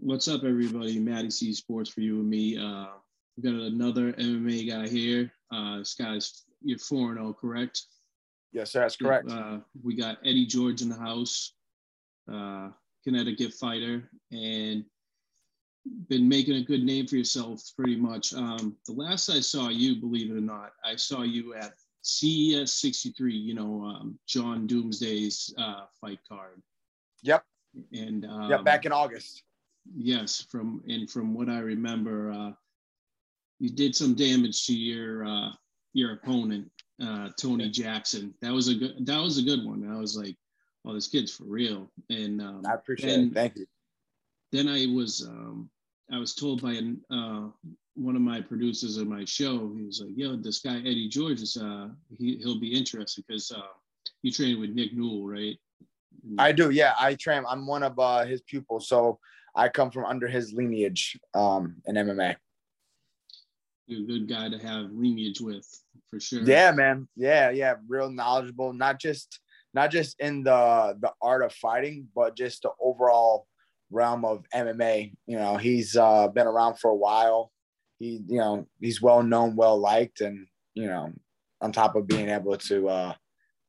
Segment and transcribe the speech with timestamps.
[0.00, 0.98] What's up, everybody?
[0.98, 2.58] Mattie C Sports for you and me.
[2.58, 2.86] Uh,
[3.36, 5.32] we got another MMA guy here.
[5.52, 7.80] Uh, this guy's you're 4 and 0, correct?
[8.52, 9.30] Yes, sir, that's correct.
[9.30, 11.52] Uh, we got Eddy George in the house,
[12.30, 12.70] uh,
[13.04, 14.84] Connecticut fighter, and
[16.08, 18.34] been making a good name for yourself pretty much.
[18.34, 22.72] Um, the last I saw you, believe it or not, I saw you at CES
[22.72, 26.60] 63, you know, um, John Doomsday's uh, fight card.
[27.22, 27.44] Yep.
[27.92, 29.44] And um, yep, back in August.
[29.96, 32.52] Yes, from and from what I remember, uh,
[33.58, 35.50] you did some damage to your uh,
[35.92, 36.70] your opponent,
[37.02, 38.34] uh, Tony Jackson.
[38.40, 39.88] That was a good that was a good one.
[39.90, 40.36] I was like,
[40.84, 41.90] oh, this kid's for real.
[42.10, 43.34] And um, I appreciate it.
[43.34, 43.66] Thank you.
[44.52, 45.70] Then I was um,
[46.10, 47.48] I was told by an, uh,
[47.94, 51.42] one of my producers of my show, he was like, "Yo, this guy Eddy George
[51.42, 53.60] is uh, he he'll be interested because uh,
[54.22, 55.56] you trained with Nick Newell, right?"
[56.38, 56.94] I do, yeah.
[56.98, 57.44] I train.
[57.48, 59.18] I'm one of uh, his pupils, so
[59.54, 62.36] I come from under his lineage um, in MMA.
[63.86, 65.66] You're a good guy to have lineage with,
[66.08, 66.42] for sure.
[66.42, 67.06] Yeah, man.
[67.16, 67.74] Yeah, yeah.
[67.86, 69.40] Real knowledgeable, not just
[69.74, 73.46] not just in the the art of fighting, but just the overall
[73.90, 75.12] realm of MMA.
[75.26, 77.52] You know, he's uh, been around for a while.
[77.98, 81.12] He, you know, he's well known, well liked, and you know,
[81.60, 83.14] on top of being able to, uh,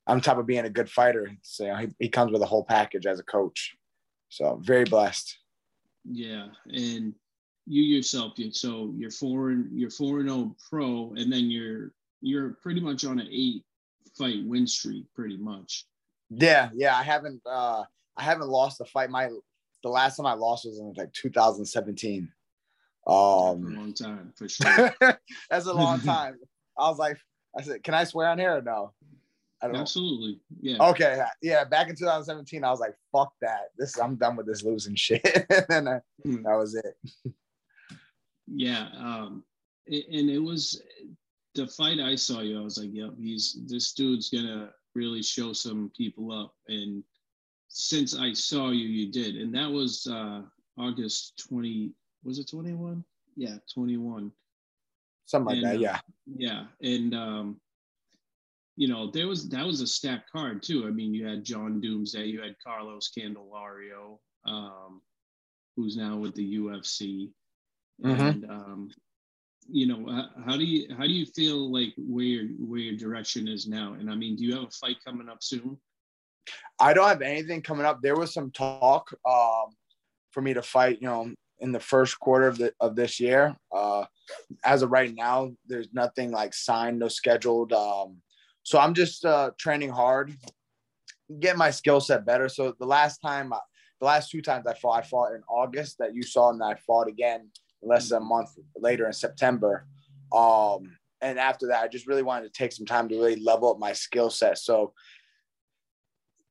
[0.08, 2.48] on top of being a good fighter, so you know, he, he comes with a
[2.48, 3.76] whole package as a coach.
[4.30, 5.38] So very blessed.
[6.10, 7.14] Yeah, and
[7.66, 12.80] you yourself, so you're foreign, you're four and zero pro, and then you're you're pretty
[12.80, 13.64] much on an eight
[14.18, 15.86] fight win streak, pretty much.
[16.30, 16.96] Yeah, yeah.
[16.96, 17.84] I haven't uh
[18.18, 19.10] I haven't lost a fight.
[19.10, 19.30] My
[19.84, 22.30] the last time I lost was in like 2017.
[23.08, 24.96] Um, a long time for sure.
[25.50, 26.36] that's a long time.
[26.78, 27.18] I was like,
[27.58, 28.94] I said, can I swear on here or no?
[29.62, 30.40] I don't Absolutely.
[30.62, 30.78] Yeah.
[30.90, 31.24] Okay.
[31.42, 31.64] Yeah.
[31.64, 33.70] Back in 2017, I was like, fuck that.
[33.78, 35.24] This I'm done with this losing shit.
[35.70, 36.44] and I, mm.
[36.44, 37.34] that was it.
[38.48, 38.88] yeah.
[38.98, 39.44] Um,
[39.88, 40.82] and it was
[41.56, 45.54] the fight I saw you, I was like, yep, he's this dude's gonna really show
[45.54, 46.54] some people up.
[46.68, 47.04] And
[47.70, 49.38] since I saw you, you did.
[49.38, 50.42] And that was uh
[50.78, 51.92] August 20,
[52.24, 53.04] was it 21?
[53.38, 54.32] Yeah, 21.
[55.26, 55.96] Something like and, that, yeah.
[55.96, 56.00] Uh,
[56.38, 56.66] yeah.
[56.82, 57.62] And um,
[58.78, 60.86] you know, there was that was a stacked card too.
[60.88, 65.02] I mean, you had John Doomsday, you had Carlos Candelario, um,
[65.76, 67.32] who's now with the UFC.
[68.04, 68.22] Mm-hmm.
[68.22, 68.90] And um,
[69.70, 73.48] you know, how do you how do you feel like where your where your direction
[73.48, 73.94] is now?
[73.94, 75.78] And I mean, do you have a fight coming up soon?
[76.80, 78.02] I don't have anything coming up.
[78.02, 79.74] There was some talk um,
[80.32, 83.56] for me to fight, you know, in the first quarter of the of this year.
[83.74, 84.06] Uh,
[84.66, 87.72] as of right now, there's nothing like signed, no scheduled.
[87.72, 88.22] Um,
[88.66, 90.36] so I'm just uh, training hard,
[91.40, 92.50] get my skill set better.
[92.50, 93.60] So the last time, I,
[94.00, 96.74] the last two times I fought, I fought in August that you saw, and I
[96.88, 97.52] fought again
[97.84, 99.86] less than a month later in September.
[100.34, 103.70] Um, and after that, I just really wanted to take some time to really level
[103.70, 104.58] up my skill set.
[104.58, 104.94] So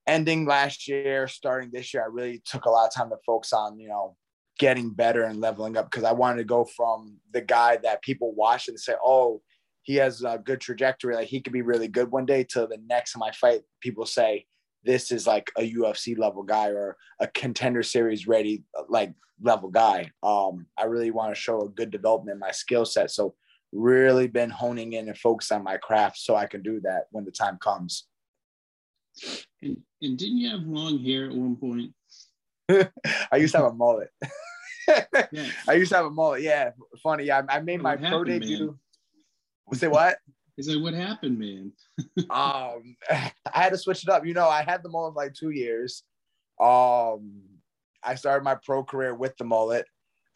[0.06, 3.52] ending last year, starting this year, I really took a lot of time to focus
[3.52, 4.16] on, you know,
[4.60, 8.32] getting better and leveling up because I wanted to go from the guy that people
[8.36, 9.42] watch and say, oh,
[9.84, 12.78] he has a good trajectory, like he could be really good one day, to the
[12.88, 14.46] next time I fight, people say,
[14.82, 20.10] this is like a UFC level guy or a contender series ready like level guy.
[20.22, 23.10] Um, I really want to show a good development in my skill set.
[23.10, 23.34] So
[23.72, 27.24] really been honing in and focus on my craft so I can do that when
[27.24, 28.06] the time comes.
[29.62, 31.92] And, and didn't you have long hair at one point?
[33.30, 34.08] I used to have a mullet.
[34.88, 35.46] yeah.
[35.68, 36.42] I used to have a mullet.
[36.42, 36.70] Yeah,
[37.02, 37.30] funny.
[37.30, 38.78] I, I made what my pro debut.
[39.72, 40.18] Say what?
[40.56, 41.72] Is like, what happened, man?
[42.30, 44.24] um, I had to switch it up.
[44.24, 46.04] You know, I had the mullet like two years.
[46.60, 47.42] Um,
[48.04, 49.86] I started my pro career with the mullet.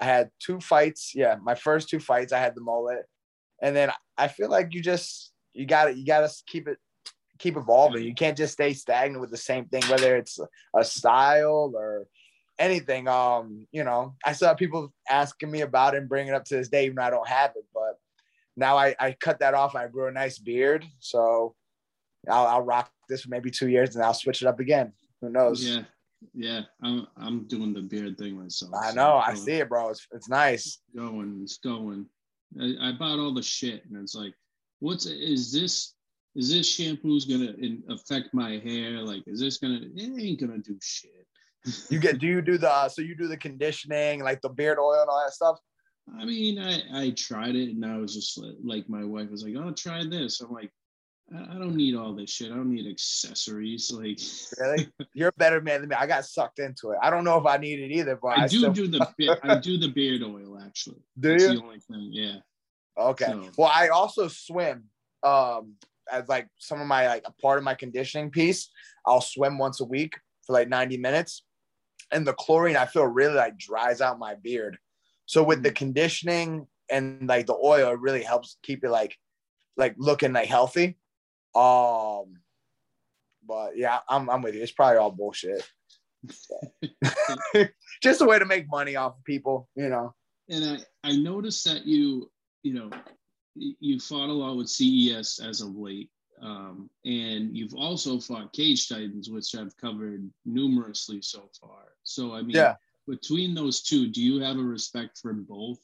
[0.01, 1.13] I had two fights.
[1.15, 3.05] Yeah, my first two fights, I had the mullet,
[3.63, 6.79] and then I feel like you just you got to you got to keep it
[7.39, 8.05] keep evolving.
[8.05, 10.39] You can't just stay stagnant with the same thing, whether it's
[10.77, 12.07] a style or
[12.59, 13.09] anything.
[13.09, 16.57] Um, you know, I saw people asking me about it and bringing it up to
[16.57, 17.65] this day, even though I don't have it.
[17.73, 17.88] But
[18.59, 19.75] now I, I cut that off.
[19.77, 21.55] I grew a nice beard, so
[22.29, 24.93] I'll, I'll rock this for maybe two years, and I'll switch it up again.
[25.21, 25.65] Who knows?
[25.65, 25.83] Yeah,
[26.35, 26.63] yeah.
[26.83, 28.73] I'm I'm doing the beard thing myself.
[28.75, 29.17] I know.
[29.17, 29.91] I see it, bro.
[29.91, 30.81] It's it's nice.
[30.95, 32.07] Going, it's going.
[32.61, 34.35] I, I bought all the shit, and it's like,
[34.81, 35.95] what's is this?
[36.35, 39.03] Is this shampoo's gonna in, affect my hair?
[39.03, 39.81] Like, is this gonna?
[39.95, 41.27] It ain't gonna do shit.
[41.91, 42.19] you get?
[42.19, 42.71] Do you do the?
[42.71, 45.59] Uh, so you do the conditioning, like the beard oil and all that stuff?
[46.17, 49.55] I mean, I I tried it, and I was just like, my wife was like,
[49.57, 50.71] "Oh, try this." I'm like,
[51.35, 52.51] I don't need all this shit.
[52.51, 53.93] I don't need accessories.
[53.99, 54.19] Like,
[54.59, 55.97] really, you're a better man than me.
[55.97, 56.99] I got sucked into it.
[57.03, 58.73] I don't know if I need it either, but I, I do still...
[58.73, 61.03] do the I do the beard oil actually.
[61.19, 61.55] Do That's you?
[61.55, 62.37] The only thing, yeah.
[62.99, 63.27] Okay.
[63.27, 64.85] So- Well, I also swim.
[65.23, 65.75] Um,
[66.11, 68.71] as like some of my like a part of my conditioning piece.
[69.07, 70.15] I'll swim once a week
[70.47, 71.45] for like 90 minutes,
[72.11, 74.79] and the chlorine I feel really like dries out my beard.
[75.29, 79.15] So with the conditioning and like the oil, it really helps keep it like
[79.77, 80.97] like looking like healthy.
[81.55, 82.39] Um,
[83.47, 84.63] but yeah, I'm I'm with you.
[84.63, 85.69] It's probably all bullshit.
[88.03, 90.15] Just a way to make money off of people, you know.
[90.49, 92.31] and I I noticed that you
[92.63, 92.91] you know
[93.55, 96.09] you fought a lot with CES as of late,
[96.41, 101.93] um, and you've also fought Cage Titans, which I've covered numerously so far.
[102.03, 102.77] So I mean, Yeah.
[103.09, 105.79] Between those two, do you have a respect for both?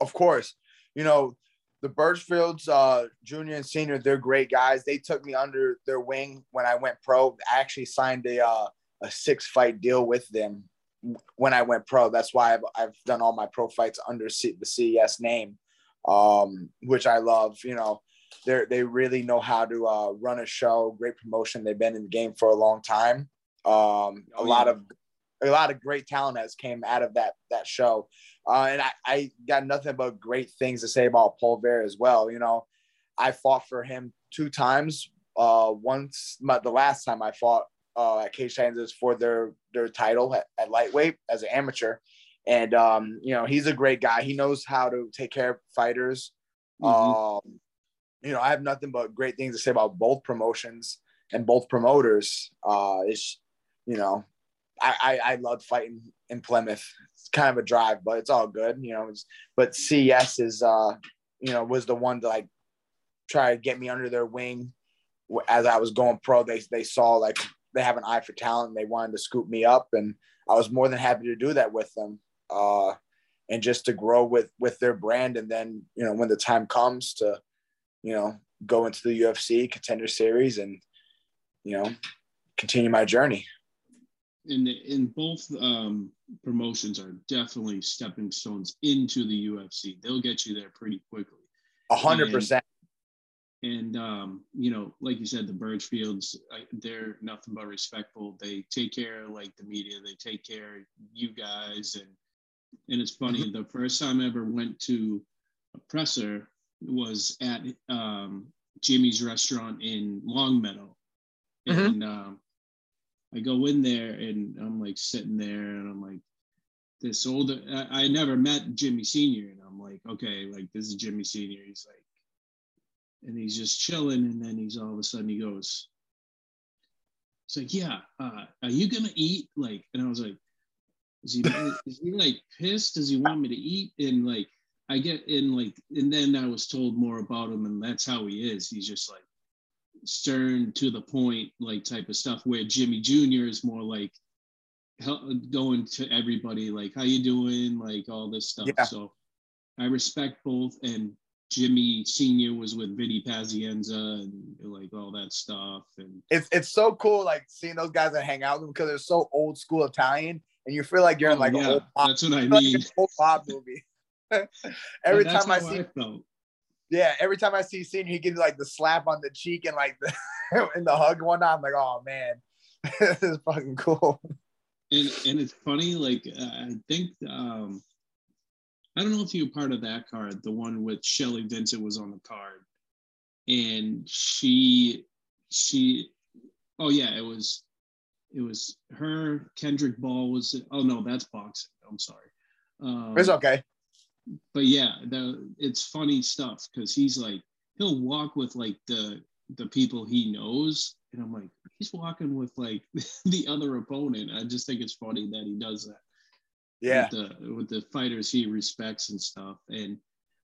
[0.00, 0.54] of course,
[0.94, 1.36] you know,
[1.82, 4.84] the Burchfields, uh, junior and senior, they're great guys.
[4.84, 7.36] They took me under their wing when I went pro.
[7.50, 8.68] I actually signed a uh,
[9.02, 10.64] a six fight deal with them
[11.36, 12.10] when I went pro.
[12.10, 15.56] That's why I've, I've done all my pro fights under C- the CES name,
[16.06, 17.58] um, which I love.
[17.64, 18.00] You know,
[18.44, 20.96] they they really know how to uh, run a show.
[20.98, 21.62] Great promotion.
[21.62, 23.28] They've been in the game for a long time.
[23.64, 24.82] Um, a Oh, lot of
[25.42, 28.08] a lot of great talent has came out of that that show.
[28.46, 31.96] Uh, and I, I got nothing but great things to say about Paul Bear as
[31.98, 32.30] well.
[32.30, 32.66] You know,
[33.18, 35.10] I fought for him two times.
[35.36, 37.64] Uh, once, my, the last time I fought
[37.96, 41.96] uh, at Cage Titans for their their title at, at lightweight as an amateur.
[42.46, 44.22] And um, you know, he's a great guy.
[44.22, 46.32] He knows how to take care of fighters.
[46.82, 47.36] Mhm.
[47.36, 47.60] Um,
[48.22, 50.98] you know, I have nothing but great things to say about both promotions
[51.32, 52.50] and both promoters.
[52.66, 53.40] Uh, it's
[53.86, 54.24] you know,
[54.80, 56.84] I, I I loved fighting in Plymouth.
[57.14, 59.12] It's kind of a drive, but it's all good, you know.
[59.56, 60.92] But CS is uh,
[61.40, 62.46] you know, was the one to like
[63.28, 64.72] try to get me under their wing
[65.48, 66.42] as I was going pro.
[66.42, 67.38] They they saw like
[67.74, 68.70] they have an eye for talent.
[68.70, 70.14] And they wanted to scoop me up, and
[70.48, 72.20] I was more than happy to do that with them.
[72.50, 72.94] Uh,
[73.50, 76.66] and just to grow with with their brand, and then you know when the time
[76.66, 77.40] comes to,
[78.02, 78.36] you know,
[78.66, 80.80] go into the UFC contender series and
[81.64, 81.90] you know
[82.56, 83.46] continue my journey.
[84.48, 86.10] And in both um,
[86.42, 90.00] promotions are definitely stepping stones into the UFC.
[90.02, 91.38] They'll get you there pretty quickly.
[91.90, 92.64] A hundred percent.
[93.62, 98.36] And um, you know, like you said, the Burchfields, I, they're nothing but respectful.
[98.40, 99.98] They take care of like the media.
[100.04, 102.08] They take care of you guys, and
[102.88, 103.50] and it's funny.
[103.50, 105.20] The first time I ever went to
[105.74, 106.48] a presser
[106.80, 108.46] was at um,
[108.80, 110.94] Jimmy's restaurant in Longmeadow,
[111.68, 111.86] Mhm.
[111.86, 112.40] and um,
[113.34, 116.20] I go in there and I'm like sitting there, and I'm like,
[117.00, 117.60] this older.
[117.70, 121.60] I, I never met Jimmy Senior, and I'm like, okay, like this is Jimmy Senior.
[121.64, 122.02] He's like
[123.26, 125.88] and he's just chilling and then he's all of a sudden he goes
[127.46, 130.36] it's like yeah uh, are you gonna eat like and i was like
[131.24, 131.40] is he
[131.86, 134.48] is he like pissed does he want me to eat and like
[134.88, 138.26] i get in like and then i was told more about him and that's how
[138.26, 139.22] he is he's just like
[140.04, 144.12] stern to the point like type of stuff where jimmy jr is more like
[145.50, 148.84] going to everybody like how you doing like all this stuff Yeah.
[148.84, 149.12] so
[149.78, 151.12] i respect both and
[151.50, 155.84] Jimmy Senior was with Vinny Pazienza and like all that stuff.
[155.96, 158.88] And It's it's so cool like seeing those guys that hang out with them because
[158.88, 161.70] they're so old school Italian, and you feel like you're in Oh, like yeah, a
[161.70, 162.62] old pop, that's what I like mean.
[162.64, 163.82] you're in an old pop movie.
[165.06, 166.22] every time I see, felt.
[166.90, 169.76] Yeah, every time I see Senior, he gives like the slap on the cheek and
[169.76, 170.12] like the
[170.74, 171.42] and the hug one.
[171.42, 172.34] I'm like, oh man,
[173.00, 174.20] this is fucking cool.
[174.90, 175.94] and and it's funny.
[175.94, 177.82] Like uh, I think um,
[178.96, 181.82] I don't know if you were part of that card, the one with Shelly Vincent
[181.82, 182.60] was on the card,
[183.46, 185.04] and she
[185.50, 186.10] she
[186.78, 187.64] oh yeah, it was
[188.32, 189.50] it was her.
[189.56, 191.70] Kendrick Ball was oh no, that's boxing.
[191.88, 192.26] I'm sorry.
[192.80, 193.62] Um, It's okay.
[194.54, 197.40] But yeah, the it's funny stuff because he's like
[197.76, 199.22] he'll walk with like the
[199.56, 202.82] the people he knows, and I'm like, he's walking with like
[203.24, 204.30] the other opponent.
[204.34, 206.00] I just think it's funny that he does that.
[206.80, 207.08] Yeah.
[207.10, 209.56] With the with the fighters he respects and stuff.
[209.68, 209.98] And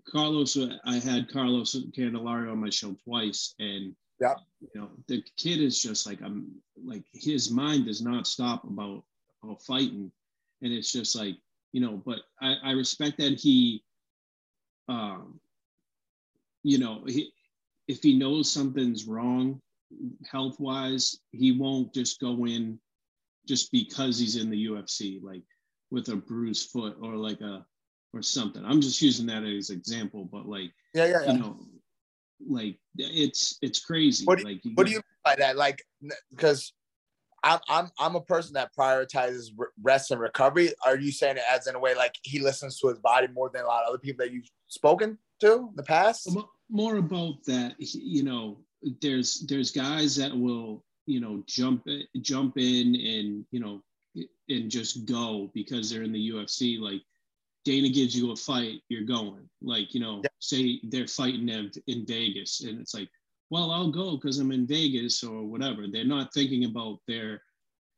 [0.09, 0.57] Carlos.
[0.85, 5.83] I had Carlos Candelario on my show twice, and yeah, you know, the kid is
[5.83, 6.51] just like I'm
[6.83, 9.05] like his mind does not stop about
[9.42, 10.12] about fighting,
[10.62, 11.37] and it's just like
[11.73, 12.03] you know.
[12.05, 13.83] But I, I respect that he
[14.88, 15.40] um,
[16.62, 17.33] you know, he,
[17.88, 19.61] if he knows something's wrong
[20.31, 22.79] health wise, he won't just go in
[23.46, 25.42] just because he's in the UFC, like
[25.90, 27.64] with a bruised foot or like a
[28.12, 28.64] or something.
[28.64, 31.33] I'm just using that as example, but like Yeah, yeah, yeah.
[31.33, 31.61] you know,
[32.49, 34.25] like it's it's crazy.
[34.25, 35.57] What do you- like you what do you mean by that?
[35.57, 35.83] Like,
[36.31, 36.72] because
[37.44, 39.51] I'm I'm I'm a person that prioritizes
[39.83, 40.72] rest and recovery.
[40.85, 43.51] Are you saying it as in a way like he listens to his body more
[43.53, 46.29] than a lot of other people that you've spoken to in the past?
[46.68, 48.59] More about that you know
[49.01, 51.87] there's there's guys that will you know jump
[52.20, 53.83] jump in and you know
[54.49, 57.03] and just go because they're in the UFC like
[57.64, 59.49] Dana gives you a fight you're going.
[59.61, 60.31] Like you know Yeah.
[60.40, 63.09] say they're fighting in, in Vegas and it's like
[63.51, 65.87] well I'll go because I'm in Vegas or whatever.
[65.87, 67.42] They're not thinking about their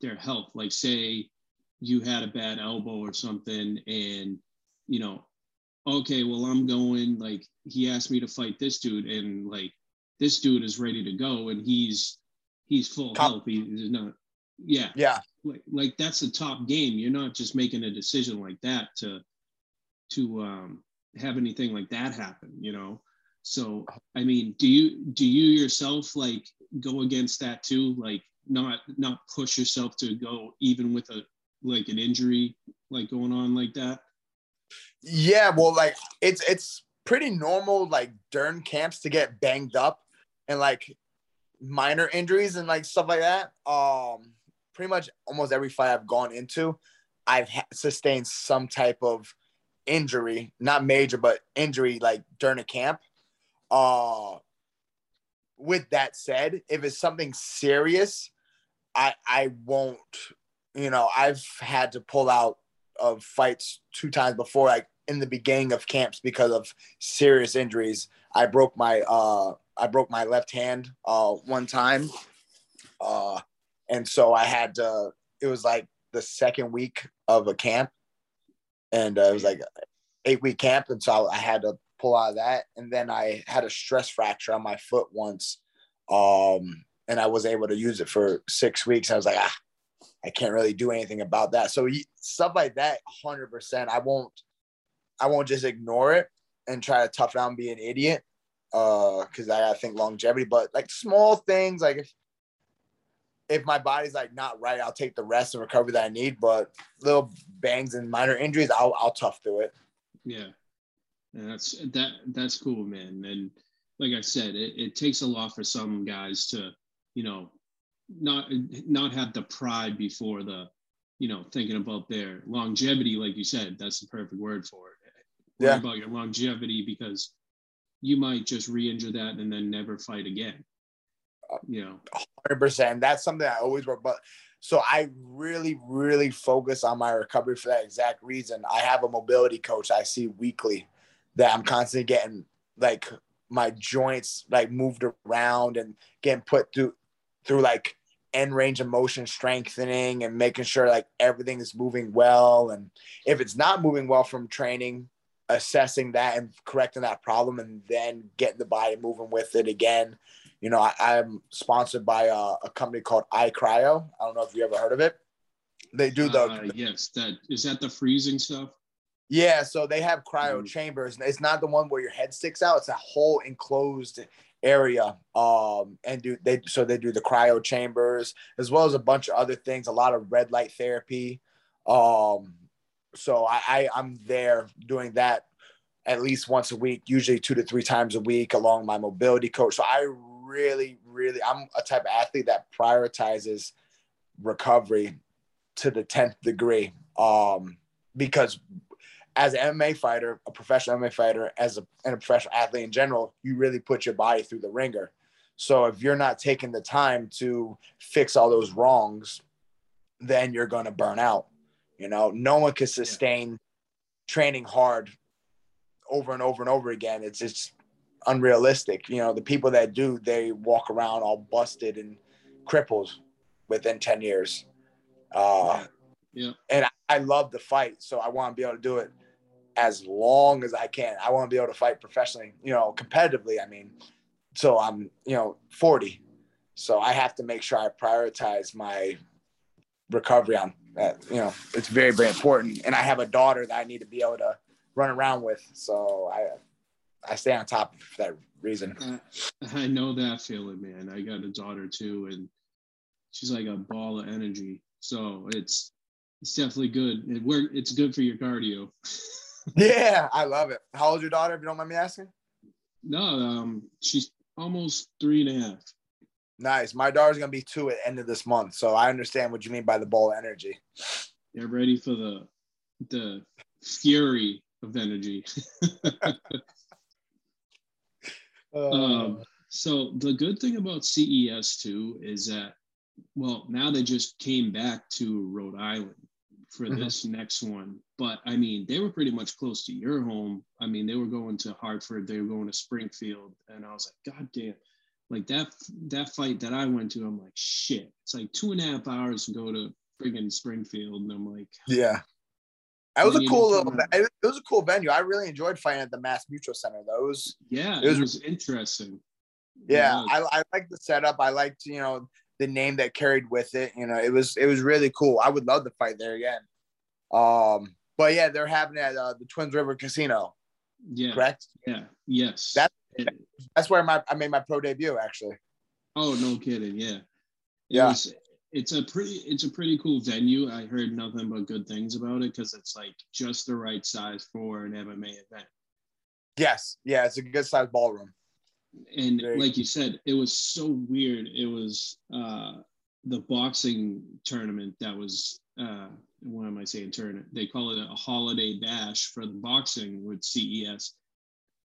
[0.01, 0.51] their health.
[0.53, 1.29] Like say
[1.81, 4.37] you had a bad elbow or something and
[4.87, 5.25] you know
[5.87, 9.73] okay, well, I'm going, like, he asked me to fight this dude, and like,
[10.19, 12.17] this dude is ready to go, and he's
[12.67, 13.43] he's full Top- health.
[13.45, 14.13] He- He's not,
[14.63, 16.99] yeah, Yeah, like, like that's a top game.
[16.99, 19.21] You're not just making a decision like that to
[20.11, 20.83] to um,
[21.17, 23.01] have anything like that happen, you know.
[23.43, 26.45] So, I mean, do you do you yourself like
[26.81, 27.95] go against that too?
[27.97, 31.23] Like, not not push yourself to go even with a
[31.63, 32.55] like an injury
[32.89, 33.99] like going on like that.
[35.01, 35.51] yeah.
[35.55, 40.01] Well, like it's it's pretty normal like during camps to get banged up
[40.49, 40.97] and like
[41.61, 43.53] minor injuries and like stuff like that.
[43.65, 44.33] Um,
[44.73, 46.77] pretty much almost every fight I've gone into,
[47.25, 49.33] I've ha- sustained some type of
[49.85, 52.99] injury, not major, but injury like during a camp.
[53.71, 54.37] Uh,
[55.57, 58.31] with that said, if it's something serious,
[58.95, 59.99] I I won't.
[60.73, 62.57] You know, I've had to pull out
[62.99, 68.07] of fights two times before, like in the beginning of camps because of serious injuries.
[68.33, 72.09] I broke my uh I broke my left hand uh one time.
[73.01, 73.39] Uh
[73.89, 75.11] and so I had to
[75.41, 77.89] it was like the second week of a camp.
[78.91, 79.61] And uh, it was like
[80.25, 80.87] eight week camp.
[80.89, 82.63] And so I, I had to pull out of that.
[82.75, 85.59] And then I had a stress fracture on my foot once.
[86.11, 89.11] Um and I was able to use it for 6 weeks.
[89.11, 89.55] I was like ah
[90.25, 91.71] I can't really do anything about that.
[91.71, 94.33] So stuff like that 100% I won't
[95.19, 96.27] I won't just ignore it
[96.67, 98.23] and try to tough it out and be an idiot.
[98.71, 102.13] Uh, because I, I think longevity, but like small things, like if
[103.49, 106.39] if my body's like not right, I'll take the rest and recovery that I need.
[106.39, 109.73] But little bangs and minor injuries, I'll I'll tough through it.
[110.23, 110.47] Yeah.
[111.33, 113.23] And that's that that's cool, man.
[113.25, 113.49] And
[113.97, 116.71] like I said, it, it takes a lot for some guys to,
[117.15, 117.49] you know,
[118.21, 118.45] not
[118.87, 120.69] not have the pride before the,
[121.17, 124.95] you know, thinking about their longevity, like you said, that's the perfect word for it.
[125.59, 125.77] Worry Yeah.
[125.77, 127.33] about your longevity because
[128.01, 130.63] you might just re-injure that and then never fight again.
[131.67, 131.99] You know.
[132.47, 133.01] Hundred percent.
[133.01, 134.01] That's something I always work.
[134.03, 134.17] But
[134.59, 138.63] so I really, really focus on my recovery for that exact reason.
[138.69, 140.87] I have a mobility coach I see weekly
[141.35, 142.45] that I'm constantly getting
[142.77, 143.09] like
[143.49, 146.93] my joints like moved around and getting put through
[147.45, 147.95] through like
[148.33, 152.69] end range of motion strengthening and making sure like everything is moving well.
[152.69, 152.91] And
[153.25, 155.09] if it's not moving well from training,
[155.49, 160.17] assessing that and correcting that problem and then getting the body moving with it again.
[160.61, 164.07] You know, I, I'm sponsored by a, a company called iCryo.
[164.19, 165.17] I don't know if you ever heard of it.
[165.93, 168.69] They do the Uh, yes, that is that the freezing stuff.
[169.29, 170.67] yeah, so they have cryo Mhm.
[170.67, 171.17] chambers.
[171.19, 172.77] It's not the one where your head sticks out.
[172.77, 174.19] It's a whole enclosed
[174.61, 175.17] area.
[175.33, 179.29] Um, and do they so they do the cryo chambers as well as a bunch
[179.29, 181.41] of other things, a lot of red light therapy.
[181.87, 182.53] Um,
[183.15, 185.45] so I, I I'm there doing that
[186.05, 189.49] at least once a week, usually two to three times a week, along my mobility
[189.49, 189.75] coach.
[189.75, 190.07] So I
[190.43, 193.73] really, really I'm a type of athlete that prioritizes
[194.41, 195.19] recovery
[195.77, 196.93] to the 10th degree.
[197.17, 197.77] Um,
[198.15, 198.59] because
[199.35, 202.91] as an MMA fighter, a professional MMA fighter, as a, and a professional athlete in
[202.91, 205.11] general, you really put your body through the ringer.
[205.55, 209.41] So if you're not taking the time to fix all those wrongs,
[210.19, 211.47] then you're going to burn out.
[211.99, 213.57] You know, no one can sustain
[214.27, 215.09] training hard
[216.09, 217.23] over and over and over again.
[217.23, 217.73] It's just
[218.25, 219.09] unrealistic.
[219.09, 222.15] You know, the people that do, they walk around all busted and
[222.65, 223.11] crippled
[223.67, 224.65] within 10 years.
[225.33, 225.85] Uh,
[226.33, 226.51] Yeah.
[226.69, 229.11] and I, I love the fight, so I want to be able to do it
[229.75, 231.15] as long as I can.
[231.21, 233.57] I want to be able to fight professionally, you know, competitively.
[233.61, 233.91] I mean,
[234.55, 236.21] so I'm, you know, 40,
[236.75, 239.17] so I have to make sure I prioritize my
[240.09, 241.23] recovery on that.
[241.29, 242.81] You know, it's very, very important.
[242.85, 244.57] And I have a daughter that I need to be able to
[244.95, 246.47] run around with, so I,
[247.31, 249.21] I stay on top for that reason.
[249.73, 251.09] I know that feeling, man.
[251.09, 252.49] I got a daughter too, and
[253.31, 254.81] she's like a ball of energy.
[254.99, 255.91] So it's
[256.41, 257.29] it's definitely good.
[257.29, 257.71] It work.
[257.73, 258.89] It's good for your cardio.
[259.75, 260.79] yeah, I love it.
[260.93, 262.27] How old's your daughter, if you don't mind me asking?
[263.03, 265.83] No, um, she's almost three and a half.
[266.59, 266.93] Nice.
[266.93, 269.65] My daughter's gonna be two at the end of this month, so I understand what
[269.65, 270.77] you mean by the ball energy.
[271.53, 272.47] They're ready for the
[273.09, 273.41] the
[273.83, 275.45] fury of energy.
[278.73, 282.73] Uh, um, so the good thing about CES too is that,
[283.35, 286.15] well, now they just came back to Rhode Island
[286.69, 286.97] for Mhm.
[286.97, 287.99] this next one.
[288.17, 290.63] But I mean, they were pretty much close to your home.
[290.81, 294.11] I mean, they were going to Hartford, they were going to Springfield, and I was
[294.11, 294.75] like, God damn.
[295.29, 295.67] Like that
[296.07, 298.11] that fight that I went to, I'm like, shit.
[298.23, 301.21] It's like two and a half hours to go to friggin' Springfield.
[301.21, 302.21] And I'm like, yeah.
[303.15, 303.93] That was a cool little.
[304.13, 305.09] It was a cool venue.
[305.09, 307.01] I really enjoyed fighting at the Mass Mutual Center.
[307.05, 309.19] Those, yeah, It was, Yeah, it was- was, interesting.
[309.87, 310.23] It yeah.
[310.29, 311.35] I, I like the setup.
[311.39, 312.27] I liked you know
[312.59, 313.91] the name that carried with it.
[313.95, 315.39] You know, it was it was really cool.
[315.43, 316.59] I would love to fight there again.
[317.31, 320.55] Um, but yeah, they're having it at uh, the Twins River Casino.
[321.13, 321.67] yeah, Correct.
[321.87, 322.73] yeah, yes.
[322.75, 322.93] That- It-
[323.75, 325.57] That's where my I made my pro debut actually.
[326.15, 326.95] Oh, no kidding.
[326.97, 327.17] Yeah.
[327.17, 327.23] It
[327.89, 328.07] Yeah.
[328.09, 328.33] was-
[328.71, 330.69] it's a pretty it's a pretty cool venue.
[330.69, 334.47] I heard nothing but good things about it because it's like just the right size
[334.53, 335.65] for an MMA event.
[336.57, 338.31] Yes, yeah, it's a good sized ballroom.
[339.17, 341.47] And Very- like you said, it was so weird.
[341.47, 342.81] It was uh
[343.25, 346.09] the boxing tournament that was uh
[346.41, 347.47] what am I saying tournament?
[347.51, 351.15] They call it a holiday bash for the boxing with CES.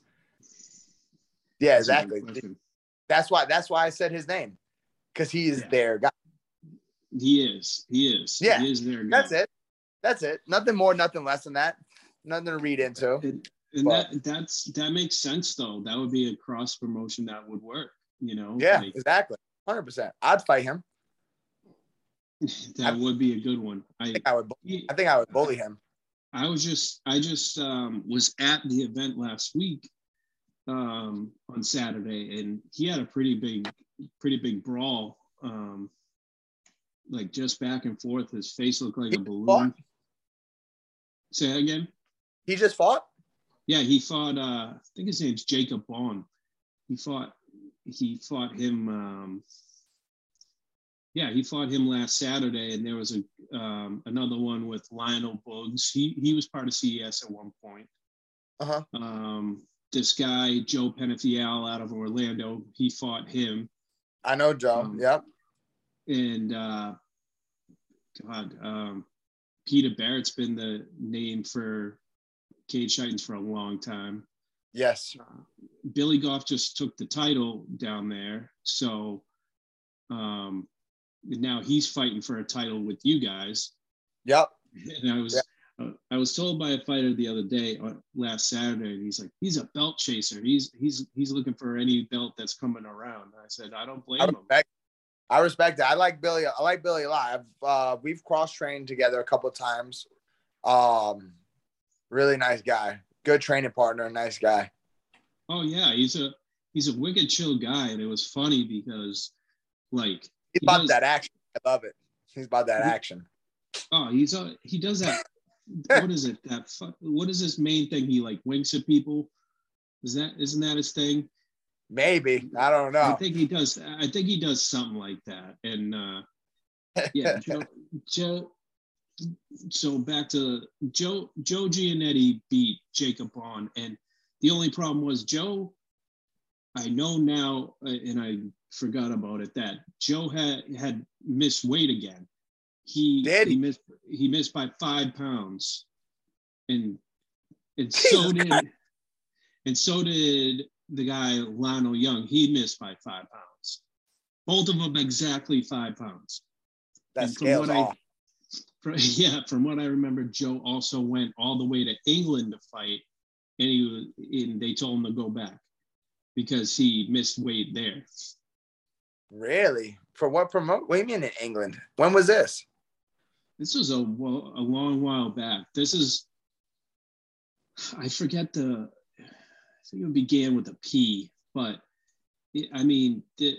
[1.61, 2.23] Yeah, That's exactly.
[3.09, 4.57] That's why that's why I said his name.
[5.13, 5.69] Because he is Yeah.
[5.69, 6.11] their guy.
[7.19, 7.85] He is.
[7.91, 8.39] He is.
[8.41, 9.21] Yeah, He is their guy.
[9.21, 9.51] That's it.
[10.03, 10.41] That's it.
[10.47, 11.77] Nothing more, nothing less than that.
[12.25, 13.17] Nothing to read into.
[13.17, 15.81] And, and But- that that's that makes sense though.
[15.85, 17.93] That would be a cross promotion that would work.
[18.21, 18.57] You know.
[18.61, 19.37] Yeah, Like, exactly.
[19.69, 20.11] 100%.
[20.23, 20.83] I'd fight him.
[22.77, 23.83] that would be a good one.
[24.01, 24.53] I I think I would
[24.91, 25.79] I think I would bully him.
[26.33, 29.89] I was just I just um, was at the event last week
[30.67, 33.71] um, on Saturday, and he had a pretty big
[34.21, 35.17] pretty big brawl.
[35.43, 35.91] Um,
[37.11, 38.31] like just back and forth.
[38.31, 39.47] His face looked like a balloon.
[39.47, 39.73] fought?
[41.33, 41.89] Say that again.
[42.47, 43.07] He just fought?
[43.69, 44.37] Yeah, he fought.
[44.37, 46.25] Uh, I think his name's Jacob Bond.
[46.89, 47.33] He fought.
[47.85, 48.89] He fought him.
[48.89, 49.43] Um,
[51.15, 55.41] yeah, he fought him last Saturday, and there was a um, another one with Lionel
[55.47, 55.91] Buggs.
[55.91, 57.87] He he was part of CES at one point.
[58.59, 58.83] Uh-huh.
[58.95, 63.69] Um, this guy Joe Penafiel out of Orlando, he fought him,
[64.25, 64.81] I know Joe.
[64.81, 65.25] Um, yep.
[66.07, 66.95] and uh,
[68.27, 69.05] God, um,
[69.67, 71.99] Peter Barrett's been the name for
[72.69, 74.25] Cage Titans for a long time.
[74.73, 75.17] Yes.
[75.93, 79.23] Billy Goff just took the title down there, so
[80.11, 80.69] um,
[81.25, 83.73] now he's fighting for a title with you guys.
[84.25, 84.51] Yep.
[85.03, 85.43] And I was
[85.81, 89.21] uh, I was told by a fighter the other day, uh, last Saturday, and he's
[89.21, 90.41] like, he's a belt chaser.
[90.43, 93.33] He's he's he's looking for any belt that's coming around.
[93.39, 94.37] I said, I don't blame I him.
[95.31, 95.83] I respect it.
[95.83, 96.45] I like Billy.
[96.47, 97.33] I like Billy a lot.
[97.33, 100.07] I've, uh, we've cross trained together a couple of times.
[100.65, 101.33] Um,
[102.11, 103.01] really nice guy.
[103.25, 104.09] Good training partner.
[104.11, 104.71] Nice guy.
[105.49, 106.31] Oh yeah, he's a
[106.75, 109.33] he's a wicked chill guy, and it was funny because
[109.93, 111.35] like He's He about does- that action.
[111.65, 111.95] I love it.
[112.35, 113.27] He's about that He- action.
[113.93, 115.23] oh he's a he does that.
[115.89, 116.39] what is it?
[116.45, 116.69] That
[117.01, 118.07] what is his main thing?
[118.07, 119.29] He like winks at people.
[120.03, 121.29] Is that isn't that his thing?
[121.91, 123.03] Maybe I don't know.
[123.03, 123.79] I think he does.
[123.79, 125.57] I think he does something like that.
[125.65, 126.23] And uh,
[127.15, 127.63] yeah, Joe,
[128.07, 128.53] Joe.
[129.71, 131.31] So back to Joe.
[131.43, 133.97] Joe Giannetti beat Jacob Braun, and
[134.41, 135.73] the only problem was Joe.
[136.77, 138.37] I know now, uh, and I
[138.71, 142.27] forgot about it that Joe had had missed weight again.
[142.85, 145.87] He Did he missed he missed by five pounds,
[146.69, 146.99] and
[147.77, 148.53] and so did
[149.67, 152.27] and so did the guy Lionel Young.
[152.27, 153.83] He missed by five pounds.
[154.47, 156.43] Both of them exactly five pounds.
[157.15, 157.99] That's scales what I- off.
[158.83, 162.59] From, yeah, from what I remember, Joe also went all the way to England to
[162.71, 163.01] fight,
[163.59, 165.59] and he was, and they told him to go back
[166.37, 168.05] because he missed weight there.
[169.31, 169.99] Really?
[170.15, 170.89] For what promote?
[170.89, 171.81] What do you mean in England?
[171.97, 172.65] When was this?
[173.59, 175.67] This was a well, a long while back.
[175.75, 176.27] This is,
[177.97, 179.25] I forget the, I
[179.91, 181.81] think it began with a P, but
[182.55, 183.59] it, I mean, it,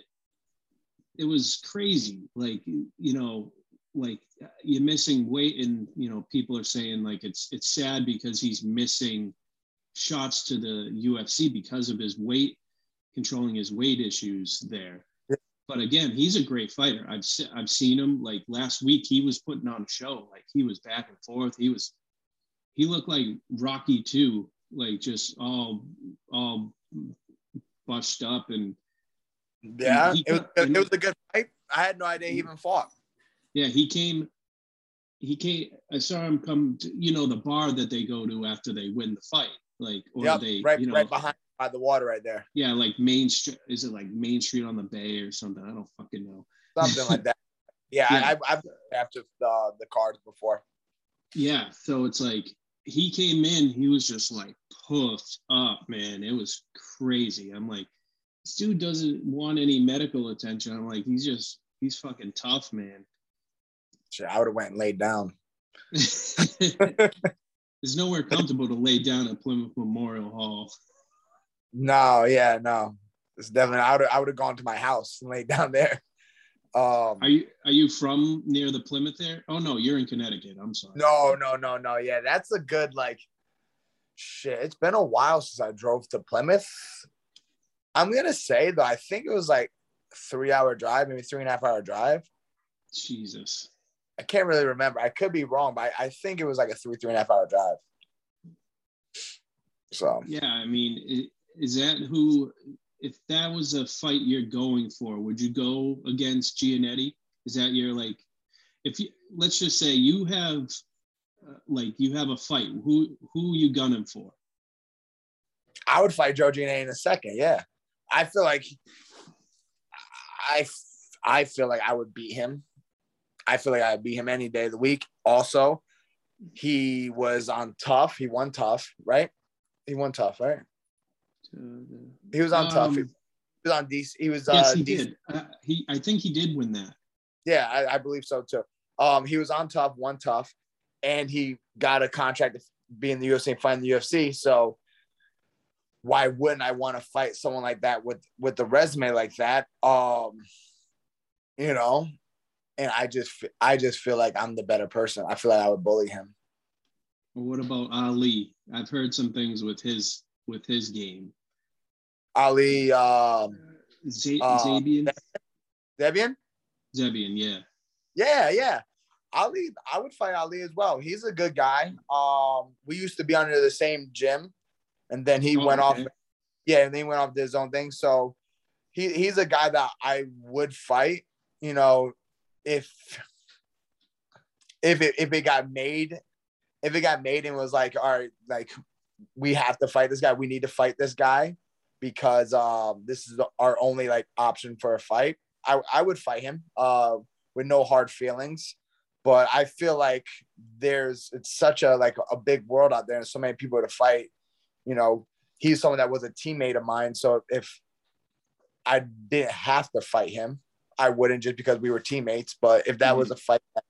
[1.17, 2.30] it was crazy.
[2.36, 3.51] Like, you know,
[3.95, 8.05] like uh, you're missing weight, and you know, people are saying like it's it's sad
[8.05, 9.33] because he's missing
[9.95, 12.57] shots to the UFC because of his weight,
[13.13, 15.05] controlling his weight issues there.
[15.67, 17.05] But again, he's a great fighter.
[17.07, 18.23] I've se- I've seen him.
[18.23, 20.27] Like last week, he was putting on a show.
[20.31, 21.55] Like he was back and forth.
[21.57, 21.93] He was
[22.75, 25.85] he looked like Rocky too, like just all
[26.31, 26.73] all
[27.85, 28.75] bushed up and
[29.61, 30.41] Yeah, he it was.
[30.55, 31.49] It was a good fight.
[31.75, 32.47] I had no idea he mm-hmm.
[32.47, 32.91] even fought.
[33.54, 34.28] Yeah, he came.
[35.20, 35.70] He came.
[35.91, 36.78] I saw him come.
[36.80, 40.04] To, you know the bar that they go to after they win the fight, like
[40.14, 42.45] or Yep, they, right, you know, right behind by the water, right there.
[42.54, 43.60] Yeah, like Main Street.
[43.68, 45.64] Is it like Main Street on the Bay or something?
[45.64, 46.45] I don't fucking know.
[46.78, 47.38] Something like that.
[47.91, 48.36] Yeah, Yeah.
[48.47, 50.64] I, I've after the the cards before.
[51.36, 52.47] Yeah, so it's like
[52.86, 54.56] he came in, he was just like
[54.88, 56.24] puffed up, man.
[56.24, 56.64] It was
[56.97, 57.52] crazy.
[57.52, 57.86] I'm like,
[58.43, 60.74] this dude doesn't want any medical attention.
[60.74, 63.06] I'm like, he's just he's fucking tough, man.
[64.10, 65.34] Shit, I would have went and laid down.
[65.91, 70.72] There's nowhere comfortable to lay down at Plymouth Memorial Hall.
[71.74, 72.95] No, yeah, no.
[73.38, 73.82] It's definitely.
[73.82, 76.01] I would I would have gone to my house and laid down there.
[76.76, 79.43] Um, Are you are you from near the Plymouth there?
[79.47, 80.57] Oh no, you're in Connecticut.
[80.62, 80.93] I'm sorry.
[80.97, 81.97] no, no, no, no.
[81.97, 83.20] Yeah, that's a good like.
[84.16, 86.68] Shit, it's been a while since I drove to Plymouth.
[87.95, 89.72] I'm gonna say though, I think it was like
[90.30, 92.24] three hour drive, maybe three and a half hour drive.
[92.93, 93.70] Jesus.
[94.20, 94.99] I can't really remember.
[94.99, 97.15] I could be wrong, but I, I think it was like a three, three and
[97.15, 97.78] a half hour drive.
[99.93, 102.51] So Yeah, I mean, is that who?
[102.99, 107.13] If that was a fight you're going for, would you go against Giannetti?
[107.45, 108.17] Is that your like?
[108.84, 110.67] If you let's just say you have,
[111.47, 114.34] uh, like, you have a fight, who who you gunning for?
[115.88, 117.38] I would fight Joe Giannetti in a second.
[117.38, 117.63] Yeah,
[118.11, 118.65] I feel like
[120.49, 120.67] I
[121.26, 122.63] I feel like I would beat him.
[123.50, 125.06] I feel like I'd beat him any day of the week.
[125.26, 125.82] Also,
[126.54, 128.16] he was on TUF.
[128.18, 129.30] He won TUF, right?
[129.86, 130.60] He won TUF, right?
[132.32, 132.93] He was on TUF.
[132.95, 133.10] He Um,
[133.66, 134.12] was on DC.
[134.20, 135.16] He was yes, uh, he DC did.
[135.34, 136.93] Uh, he, I think he did win that.
[137.45, 138.64] Yeah, I, I believe so too.
[139.00, 140.54] Um, he was on TUF, one TUF,
[141.04, 142.62] and he got a contract to
[143.00, 144.36] be in the UFC and fight in the UFC.
[144.36, 144.78] So
[146.04, 149.68] why wouldn't I want to fight someone like that with with the resume like that?
[149.84, 150.38] Um,
[151.58, 152.08] you know,
[152.80, 155.25] and I just I just feel like I'm the better person.
[155.27, 156.34] I feel like I would bully him.
[157.34, 158.53] What about Ali?
[158.73, 161.34] I've heard some things with his with his game.
[162.36, 163.59] Ali um,
[164.09, 165.11] Z- Uh, Zabian,
[165.99, 166.36] Debian.
[166.95, 167.59] Zebian, yeah.
[168.15, 168.82] Yeah, yeah.
[169.34, 170.99] Ali, I would fight Ali as well.
[170.99, 171.91] He's a good guy.
[172.09, 174.53] Um, we used to be under the same gym,
[175.09, 176.01] and then he Oh, went okay.
[176.03, 176.07] off.
[176.65, 177.91] Yeah, and then he went off to his own thing.
[177.91, 178.36] So
[178.91, 181.25] he he's a guy that I would fight.
[181.61, 182.13] You know,
[182.70, 182.93] if
[184.82, 186.20] if it if it got made,
[186.84, 188.70] if it got made and was like, all right, like
[189.36, 190.34] we have to fight this guy.
[190.34, 191.55] We need to fight this guy
[191.99, 195.38] because um this is our only like option for a fight.
[195.65, 196.63] I I would fight him.
[196.78, 197.17] Uh
[197.55, 198.76] with no hard feelings.
[199.26, 200.26] But I feel like
[200.78, 203.89] there's it's such a like a big world out there and so many people to
[203.89, 204.30] fight.
[204.86, 207.15] You know, he's someone that was a teammate of mine.
[207.15, 207.82] So if
[208.86, 210.61] I didn't have to fight him,
[211.00, 212.56] I wouldn't just because we were teammates.
[212.62, 213.84] But if that was a fight that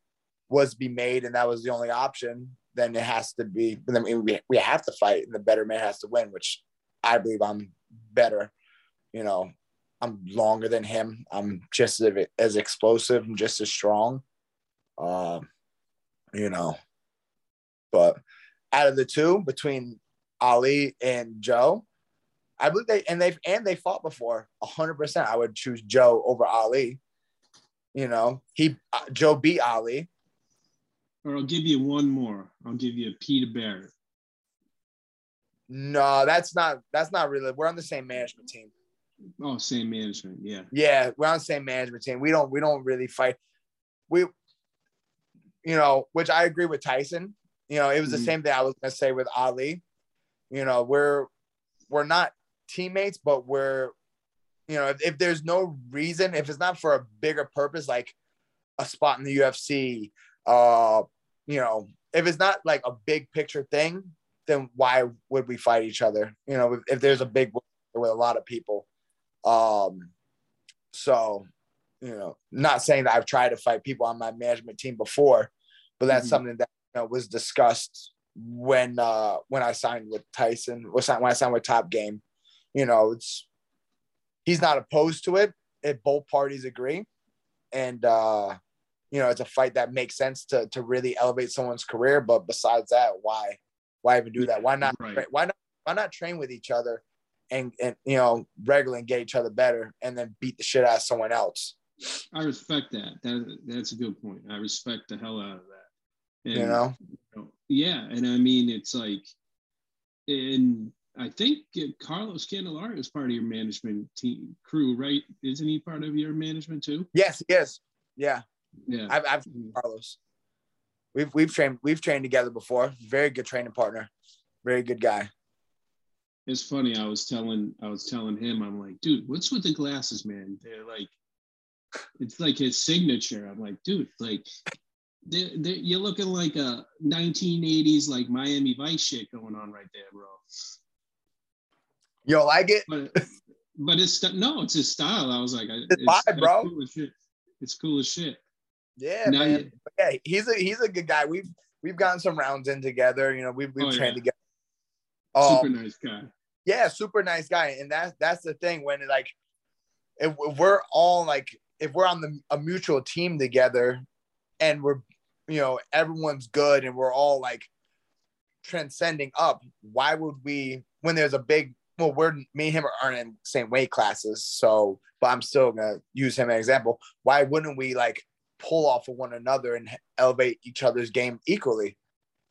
[0.47, 3.80] was to be made and that was the only option, then it has to be.
[3.88, 6.30] Then we we have to fight, and the better man has to win.
[6.32, 6.62] Which
[7.03, 7.72] I believe I'm
[8.14, 8.51] better.
[9.12, 9.51] You know,
[10.01, 11.26] I'm longer than him.
[11.32, 14.22] I'm just as, as explosive and just as strong.
[14.97, 15.49] Um,
[16.34, 16.78] you know,
[17.91, 18.18] but
[18.72, 19.99] out of the two, between
[20.39, 21.86] Ali and Joe,
[22.60, 24.47] I believe they and they've and they fought before.
[24.64, 25.28] hundred percent.
[25.30, 26.99] I would choose Joe over Ali.
[27.93, 30.10] You know, he uh, Joe beat Ali.
[31.26, 32.49] Or I'll give you one more.
[32.66, 33.91] I'll give you Peter Barrett.
[35.68, 37.51] No, that's not that's not really.
[37.51, 38.72] We're on the same management team.
[39.41, 40.39] Oh, same management.
[40.41, 40.62] Yeah.
[40.72, 42.20] Yeah, we're on the same management team.
[42.20, 43.36] We don't we don't really fight.
[44.10, 44.22] We,
[45.64, 47.36] you know, which I agree with Tyson.
[47.68, 48.26] You know, it was the Mhm.
[48.26, 49.84] same thing I was gonna say with Ali.
[50.49, 51.28] You know, we're
[51.89, 52.32] we're not
[52.70, 53.89] teammates, but we're,
[54.67, 58.13] you know, if, if there's no reason, if it's not for a bigger purpose, like
[58.78, 60.11] a spot in the UFC,
[60.45, 61.03] uh,
[61.47, 64.03] you know, if it's not like a big picture thing,
[64.47, 66.34] then why would we fight each other?
[66.47, 67.51] You know, if, if there's a big
[67.93, 68.86] with a lot of people.
[69.43, 70.11] Um,
[70.93, 71.45] so,
[72.01, 75.51] you know, not saying that I've tried to fight people on my management team before,
[75.99, 76.30] but that's Mhm.
[76.30, 81.26] something that you know, was discussed when uh when I signed with Tyson, was when
[81.26, 82.22] I signed with Top Game.
[82.74, 83.47] You know, it's
[84.45, 85.53] he's not opposed to it
[85.84, 87.05] if both parties agree,
[87.72, 88.55] and uh,
[89.11, 92.22] you know, it's a fight that makes sense to to really elevate someone's career.
[92.22, 93.57] But besides that, why
[94.01, 94.61] why even do that?
[94.61, 94.95] Why not?
[94.99, 95.26] Right.
[95.32, 95.55] Why not?
[95.84, 97.01] Why not train with each other
[97.49, 100.86] and and you know regularly and get each other better, and then beat the shit
[100.86, 101.76] out of someone else?
[102.34, 103.13] I respect that.
[103.24, 104.41] That that's a good point.
[104.49, 106.51] I respect the hell out of that.
[106.51, 106.95] And, You know.
[107.67, 109.24] Yeah, and I mean it's like,
[110.28, 115.22] and I think uh, Carlos Candelario is part of your management team crew, right?
[115.43, 117.05] Isn't he part of your management too?
[117.13, 117.82] Yes, yes,
[118.15, 118.41] yeah.
[118.88, 119.07] Yeah.
[119.09, 119.45] I've, I've
[119.76, 120.17] Carlos.
[121.13, 122.93] We've we've trained we've trained together before.
[123.01, 124.09] Very good training partner.
[124.63, 125.30] Very good guy.
[126.47, 126.95] it's funny.
[126.95, 130.57] I was telling I was telling him, I'm like, dude, what's with the glasses, man?
[130.63, 131.09] They're like,
[132.20, 133.47] it's like his signature.
[133.47, 134.45] I'm like, dude, like,
[135.26, 140.03] they're, they're, you're looking like a 1980s like Miami Vice shit going on right there,
[140.13, 140.28] bro.
[142.30, 142.84] You don't like it?
[142.88, 143.11] But
[143.80, 145.32] but it's no, it's his style.
[145.32, 146.61] I was like, I- It's vibe, bro.
[146.63, 147.09] Cool as shit.
[147.59, 148.38] It's cool as shit.
[148.97, 149.49] Yeah, Now man.
[149.59, 151.25] you- yeah, he's a he's a good guy.
[151.25, 151.49] We've
[151.82, 153.34] we've gotten some rounds in together.
[153.36, 154.32] You know, we've we've Oh, trained yeah.
[154.32, 154.36] together.
[155.34, 156.21] Um, Super nice guy.
[156.65, 159.27] yeah, super nice guy, and that's that's the thing when like
[160.17, 161.47] if we're all like
[161.80, 164.01] if we're on the a mutual team together,
[164.59, 164.99] and we're
[165.47, 167.63] you know everyone's good and we're all like
[168.63, 173.17] transcending up, why would we when there's a big well we're me and him aren't
[173.17, 176.99] in the same weight classes, so but I'm still gonna use him as an example.
[177.23, 178.23] Why wouldn't we like
[178.59, 181.97] pull off of one another and elevate each other's game equally?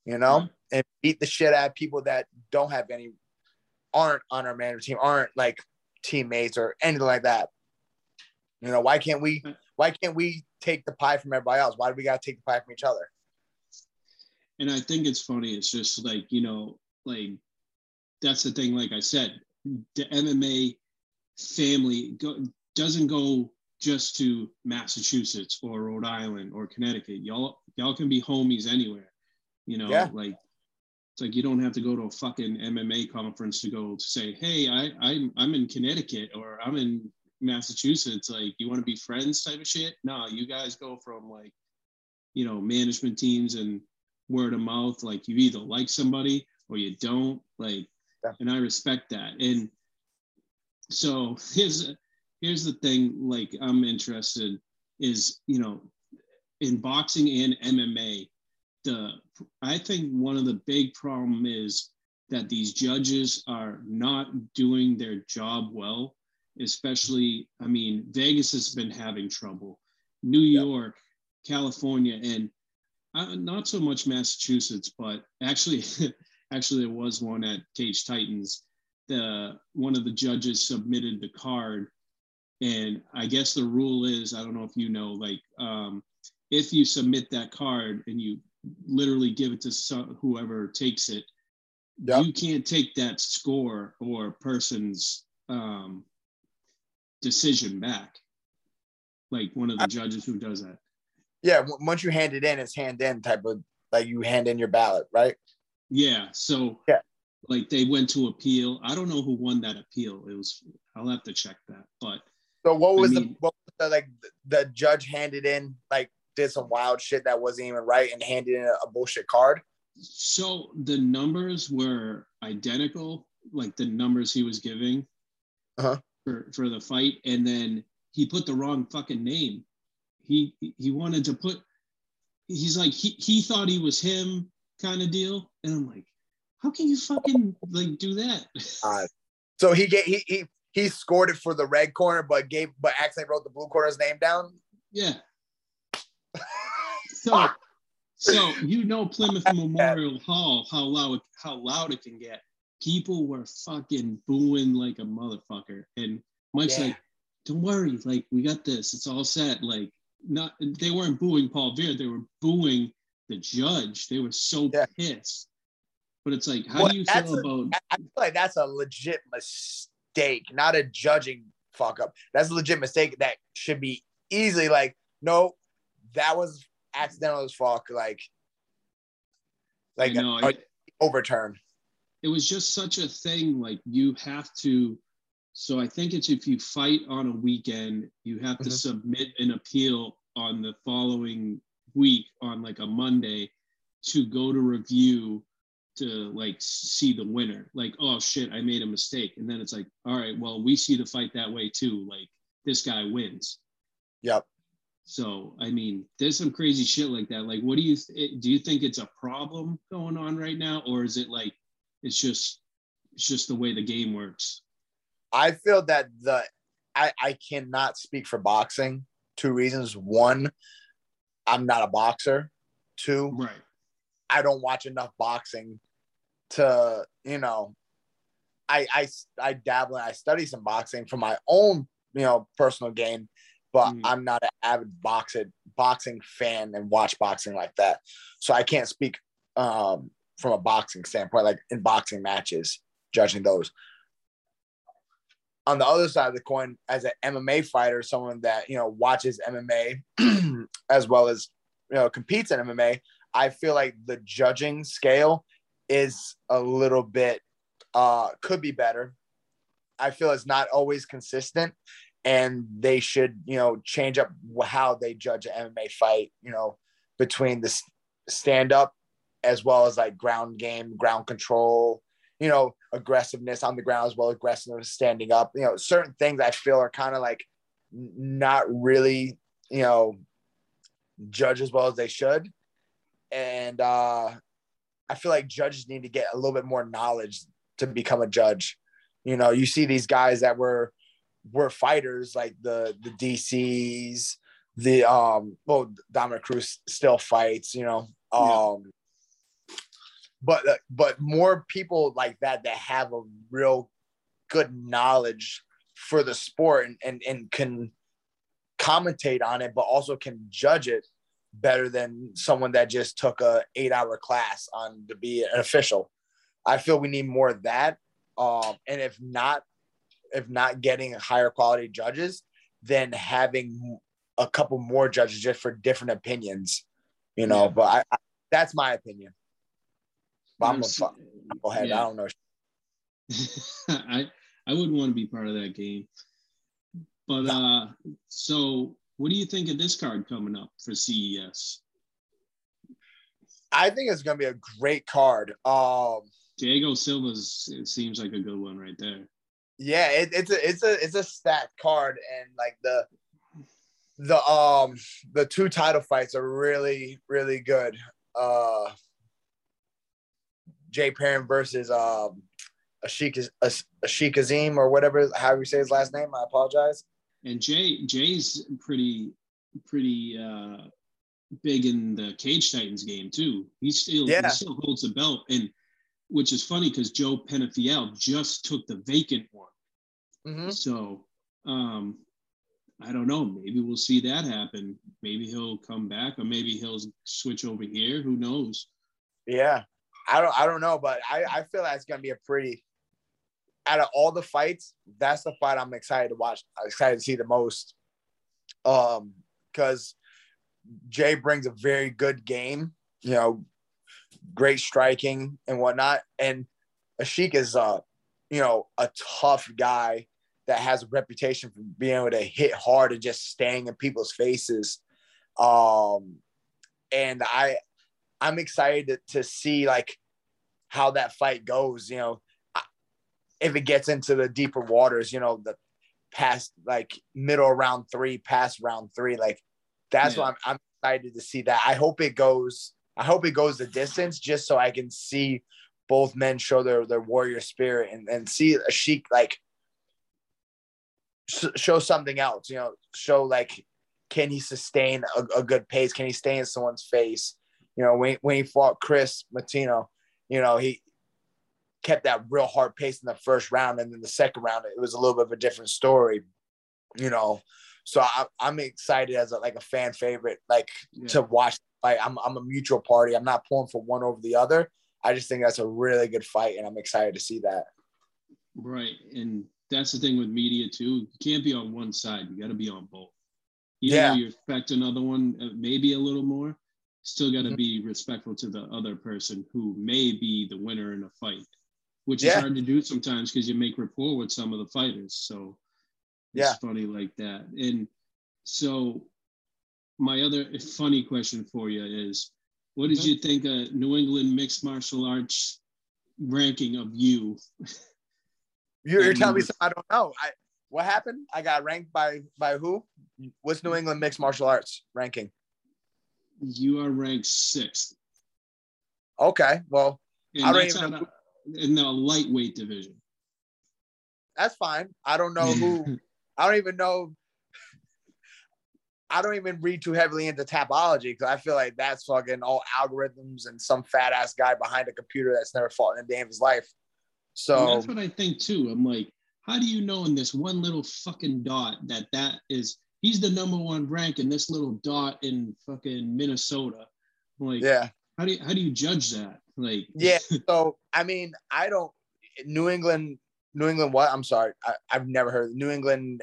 [0.04, 0.50] You know, Right.
[0.72, 3.10] and beat the shit out of people that don't have any
[3.92, 5.58] aren't on our manager team, aren't like
[6.02, 7.48] teammates or anything like that.
[8.60, 9.52] You know, why can't we mm-hmm.
[9.76, 11.74] why can't we take the pie from everybody else?
[11.76, 13.08] Why do we gotta take the pie from each other?
[14.58, 15.54] And I think it's funny.
[15.54, 17.30] It's just like, you know, like
[18.22, 18.74] that's the thing.
[18.74, 19.40] Like I said,
[19.94, 20.76] the MMA
[21.38, 22.44] family go,
[22.74, 23.50] doesn't go
[23.80, 27.22] just to Massachusetts or Rhode Island or Connecticut.
[27.22, 29.12] Y'all, y'all can be homies anywhere.
[29.66, 30.08] You know, Yeah.
[30.12, 30.34] like
[31.12, 34.04] it's like you don't have to go to a fucking MMA conference to go to
[34.04, 37.10] say, hey, I, I'm I'm in Connecticut or I'm in
[37.40, 38.30] Massachusetts.
[38.30, 39.94] Like, you want to be friends type of shit?
[40.04, 41.52] No, you guys go from like,
[42.34, 43.80] you know, management teams and
[44.28, 45.02] word of mouth.
[45.02, 47.40] Like you either like somebody or you don't.
[47.58, 47.86] Like,
[48.24, 48.32] Yeah.
[48.40, 49.34] and I respect that.
[49.40, 49.68] And
[50.90, 51.94] so here's
[52.40, 53.14] here's the thing.
[53.18, 54.60] Like I'm interested
[55.00, 55.82] is you know
[56.60, 58.28] in boxing and MMA.
[58.84, 59.10] The
[59.62, 61.90] I think one of the big problem is
[62.30, 66.14] that these judges are not doing their job well.
[66.60, 69.78] Especially, I mean, Vegas has been having trouble.
[70.24, 70.40] New.
[70.40, 70.96] York,
[71.46, 72.50] California, and
[73.14, 75.84] uh, not so much Massachusetts, but actually,
[76.52, 78.62] actually, there was one at Cage Titans.
[79.08, 81.88] The one of the judges submitted the card,
[82.60, 86.02] and I guess the rule is I don't know if you know, like um,
[86.50, 88.38] if you submit that card and you
[88.86, 91.24] literally give it to some, whoever takes it,
[92.04, 92.26] Yep.
[92.26, 96.04] you can't take that score or person's um,
[97.22, 98.16] decision back.
[99.30, 100.78] Like one of the judges who does that.
[101.42, 104.58] Yeah, once you hand it in, it's hand in type of like you hand in
[104.58, 105.34] your ballot, right?
[105.90, 106.28] Yeah.
[106.32, 107.00] So Yeah.
[107.48, 108.80] like they went to appeal.
[108.82, 110.26] I don't know who won that appeal.
[110.28, 110.62] It was
[110.96, 111.84] I'll have to check that.
[112.00, 112.20] But
[112.66, 114.08] So what was the mean- what was the like
[114.46, 118.54] the judge handed in like did some wild shit that wasn't even right and handed
[118.54, 119.60] in a, a bullshit card?
[120.00, 125.04] so the numbers were identical, like the numbers he was giving
[125.76, 125.98] Uh-huh.
[126.24, 127.82] for, for the fight, and then
[128.12, 129.64] he put the wrong fucking name.
[130.22, 131.60] He he wanted to put
[132.46, 134.50] he's like he, he thought he was him
[134.80, 135.50] kind of deal.
[135.64, 136.04] And I'm like,
[136.62, 138.46] how can you fucking like do that?
[138.84, 139.06] Uh,
[139.60, 142.94] So he gave he he he scored it for the red corner, but gave but
[143.00, 144.52] accidentally wrote the blue corner's name down.
[144.92, 145.14] Yeah.
[147.10, 147.48] So,
[148.16, 152.42] so you know Plymouth Memorial Hall, how loud how loud it can get.
[152.80, 156.22] People were fucking booing like a motherfucker, and
[156.54, 156.86] Mike's Yeah.
[156.86, 156.96] like,
[157.44, 158.94] "Don't worry, like we got this.
[158.94, 159.90] It's all set." Like,
[160.28, 162.92] not they weren't booing Paul Beer, they were booing
[163.28, 164.08] the judge.
[164.08, 164.86] They were so Yeah.
[164.96, 165.48] pissed.
[166.24, 167.74] But it's like, how Well, do you feel a- about?
[167.74, 172.14] I I feel like that's a legit mistake, not a judging fuck up.
[172.34, 175.56] That's a legit mistake that should be easily like, no,
[176.14, 176.64] that was
[176.94, 177.88] accidental as fuck.
[177.90, 178.20] Like,
[179.96, 180.70] like I know, a- it-
[181.00, 181.58] overturn.
[182.22, 184.98] it was just such a thing like you have to
[185.52, 188.72] so i think it's if you fight on a weekend you have to Mhm.
[188.72, 191.60] submit an appeal on the following
[191.98, 193.50] week on like a monday
[194.02, 195.42] to go to review
[195.98, 197.70] to like see the winner.
[197.74, 199.34] Like oh shit i made a mistake.
[199.36, 202.06] And then it's like all right well we see the fight that way too.
[202.08, 202.28] Like
[202.64, 203.58] this guy wins.
[204.22, 204.44] Yep.
[205.04, 207.42] so i mean there's some crazy shit like that.
[207.42, 210.82] Like what do you th- do you think it's a problem going on right now?
[210.86, 211.52] Or is it like
[212.02, 212.60] it's just
[213.14, 214.62] it's just the way the game works?
[215.32, 216.44] I feel that the
[216.94, 219.06] I, I cannot speak for boxing.
[219.36, 219.96] Two reasons.
[219.96, 220.50] One,
[221.48, 222.50] I'm not a boxer.
[222.96, 223.50] Two, right
[224.30, 225.80] I don't watch enough boxing
[226.50, 227.74] to, you know,
[228.68, 229.08] I I
[229.40, 233.28] I dabble and I study some boxing for my own, you know, personal gain,
[233.72, 234.00] but Mhm.
[234.04, 238.00] I'm not an avid boxing boxing fan and watch boxing like that.
[238.40, 239.18] So I can't speak
[239.56, 242.80] um from a boxing standpoint, like in boxing matches,
[243.12, 243.70] judging those.
[245.66, 248.88] On the other side of the coin, as an MMA fighter, someone that you know
[248.88, 250.02] watches MMA
[250.90, 251.48] as well as
[251.90, 253.00] you know competes in MMA,
[253.34, 255.44] I feel like the judging scale
[255.88, 257.40] is a little bit
[257.94, 259.14] uh could be better.
[259.98, 261.74] I feel it's not always consistent
[262.24, 264.30] and they should, you know, change up
[264.64, 266.76] how they judge an MMA fight, you know,
[267.18, 267.82] between the
[268.28, 268.92] stand up
[269.42, 272.02] as well as like ground game, ground control,
[272.40, 275.52] you know, aggressiveness on the ground as well aggressiveness standing up.
[275.54, 277.44] You know, certain things I feel are kind of like
[277.92, 279.38] not really,
[279.70, 280.14] you know,
[281.30, 282.48] judge as well as they should.
[283.30, 284.30] And uh
[285.10, 287.40] I feel like judges need to get a little bit more knowledge
[287.78, 288.76] to become a judge.
[289.24, 290.92] You know, you see these guys that were
[291.50, 294.36] were fighters like the the DCs,
[294.76, 298.08] the um well Dominick Cruz still fights, you know.
[298.32, 298.72] Yeah.
[298.72, 298.90] Um
[300.42, 303.90] but uh, but more people like that that have a real
[304.50, 305.62] good knowledge
[305.94, 307.90] for the sport and, and, and can
[308.78, 311.06] commentate on it, but also can judge it
[311.52, 316.10] better than someone that just took a eight hour class on to be an official.
[316.64, 317.98] I feel we need more of that.
[318.36, 319.62] Um, and if not,
[320.32, 322.42] if not getting higher quality judges,
[322.82, 323.98] then having
[324.36, 326.84] a couple more judges just for different opinions,
[327.36, 327.64] you know.
[327.64, 327.70] Yeah.
[327.70, 328.16] But I, I,
[328.50, 329.32] that's my opinion.
[330.58, 331.88] But I'm I'm gonna go ahead.
[331.88, 332.00] yeah.
[332.00, 332.28] I don't know.
[333.88, 334.30] I
[334.66, 336.06] I wouldn't want to be part of that game.
[337.28, 337.86] But uh
[338.28, 341.82] so what do you think of this card coming up for CES?
[343.70, 345.54] I think it's gonna be a great card.
[345.64, 346.20] Um,
[346.56, 349.28] Diego Silva's it seems like a good one right there.
[349.78, 353.04] yeah, it, it's a it's a it's a stacked card, and like the
[354.18, 354.96] the um
[355.32, 357.96] the two title fights are really really good.
[358.34, 358.92] Uh,
[360.90, 362.42] Jay Perrin versus um
[363.04, 363.48] Ashik
[364.04, 366.34] Ashik Azim or whatever how you say his last name.
[366.34, 367.04] I apologize.
[367.44, 369.32] And Jay Jay's pretty
[369.86, 370.88] pretty uh
[371.62, 373.66] big in the Cage Titans game too.
[373.80, 374.42] He still Yeah.
[374.42, 375.70] he still holds the belt and
[376.28, 379.70] which is funny because Joe Penafiel just took the vacant one.
[380.46, 380.72] Mhm.
[380.72, 381.26] So
[381.66, 382.18] um
[383.00, 383.44] I don't know.
[383.44, 384.98] Maybe we'll see that happen.
[385.22, 388.22] Maybe he'll come back, or maybe he'll switch over here.
[388.22, 388.88] Who knows?
[389.46, 389.84] Yeah,
[390.26, 392.84] I don't I don't know, but I I feel like it's gonna be a pretty.
[393.88, 396.62] Out of all the fights, that's the fight I'm excited to watch.
[396.78, 397.94] I'm excited to see the most.
[398.84, 399.32] Um,
[399.72, 400.14] because
[401.08, 403.64] Jay brings a very good game, you know,
[404.54, 406.22] great striking and whatnot.
[406.38, 406.66] And
[407.20, 408.00] Ashik is uh,
[408.50, 409.10] you know, a
[409.40, 410.26] tough guy
[410.66, 414.32] that has a reputation for being able to hit hard and just staying in people's
[414.32, 415.00] faces.
[415.58, 416.36] Um,
[417.12, 417.76] and I
[418.40, 420.16] I'm excited to, to see like
[420.88, 422.10] how that fight goes.
[422.10, 422.40] You know,
[423.60, 425.74] if it gets into the deeper waters, you know, the
[426.32, 429.60] past like middle round three, past round three, like
[430.10, 430.42] that's Yeah.
[430.42, 431.82] what I'm, I'm excited to see that.
[431.86, 432.92] I hope it goes.
[433.16, 435.62] I hope it goes the distance just so I can see
[436.08, 439.58] both men show their their warrior spirit and and see Ashik like
[441.48, 442.70] show something else.
[442.70, 443.84] You know, show like
[444.30, 446.12] can he sustain a, a good pace?
[446.12, 447.56] Can he stay in someone's face?
[447.96, 450.06] You know, when when he fought Chris Matino,
[450.48, 451.02] you know he
[452.08, 455.00] kept that real hard pace in the first round, and then the second round it
[455.00, 456.42] was a little bit of a different story.
[457.16, 457.60] You know,
[458.04, 461.28] so I, am excited as a, like a fan favorite, like yeah.
[461.28, 461.76] to watch.
[462.02, 463.34] Like I'm I'm a mutual party.
[463.34, 464.90] I'm not pulling for one over the other.
[465.22, 467.84] I just think that's a really good fight, and I'm excited to see that.
[468.74, 471.26] Right, and that's the thing with media too.
[471.26, 472.46] You can't be on one side.
[472.48, 473.30] You got to be on both.
[474.00, 474.34] Even yeah.
[474.34, 476.78] you expect another one, uh, maybe a little more,
[477.24, 477.76] still got to mm-hmm.
[477.76, 481.66] be respectful to the other person who may be the winner in a fight,
[482.28, 482.56] which yeah.
[482.56, 485.34] is hard to do sometimes because you make rapport with some of the fighters.
[485.34, 485.78] So
[486.52, 486.74] it's yeah.
[486.74, 487.64] funny like that.
[487.78, 488.06] And
[488.64, 489.22] so
[490.18, 492.50] my other funny question for you is
[492.96, 493.28] what did mm-hmm.
[493.28, 495.80] you think of New England mixed martial arts
[496.38, 497.56] ranking of you?
[499.04, 500.34] You're, you're telling me something I don't know.
[500.42, 500.50] I
[500.90, 501.46] what happened?
[501.54, 503.04] I got ranked by by who?
[503.62, 505.50] What's New England mixed martial arts ranking?
[506.60, 508.14] You are ranked sixth.
[509.40, 510.20] Okay, well,
[510.54, 511.26] and I don't even know.
[511.74, 513.14] In the lightweight division.
[514.56, 515.08] That's fine.
[515.24, 516.18] I don't know who.
[516.56, 517.34] I don't even know
[519.30, 522.82] I don't even read too heavily into Tapology because I feel like that's fucking all
[522.98, 526.40] algorithms and some fat ass guy behind a computer that's never fought in a day
[526.40, 526.88] of his life.
[527.54, 528.88] So and that's what I think too.
[528.90, 529.30] I'm like,
[529.62, 533.50] how do you know in this one little fucking dot that that is he's the
[533.50, 537.06] number one rank in this little dot in fucking Minnesota?
[537.60, 538.08] I'm like, yeah.
[538.38, 539.60] How do you how do you judge that?
[539.76, 540.38] Like, yeah.
[540.68, 542.12] So I mean, I don't.
[542.64, 543.38] New England,
[543.74, 544.12] New England.
[544.12, 544.30] What?
[544.32, 546.42] I'm sorry, I, I've never heard New England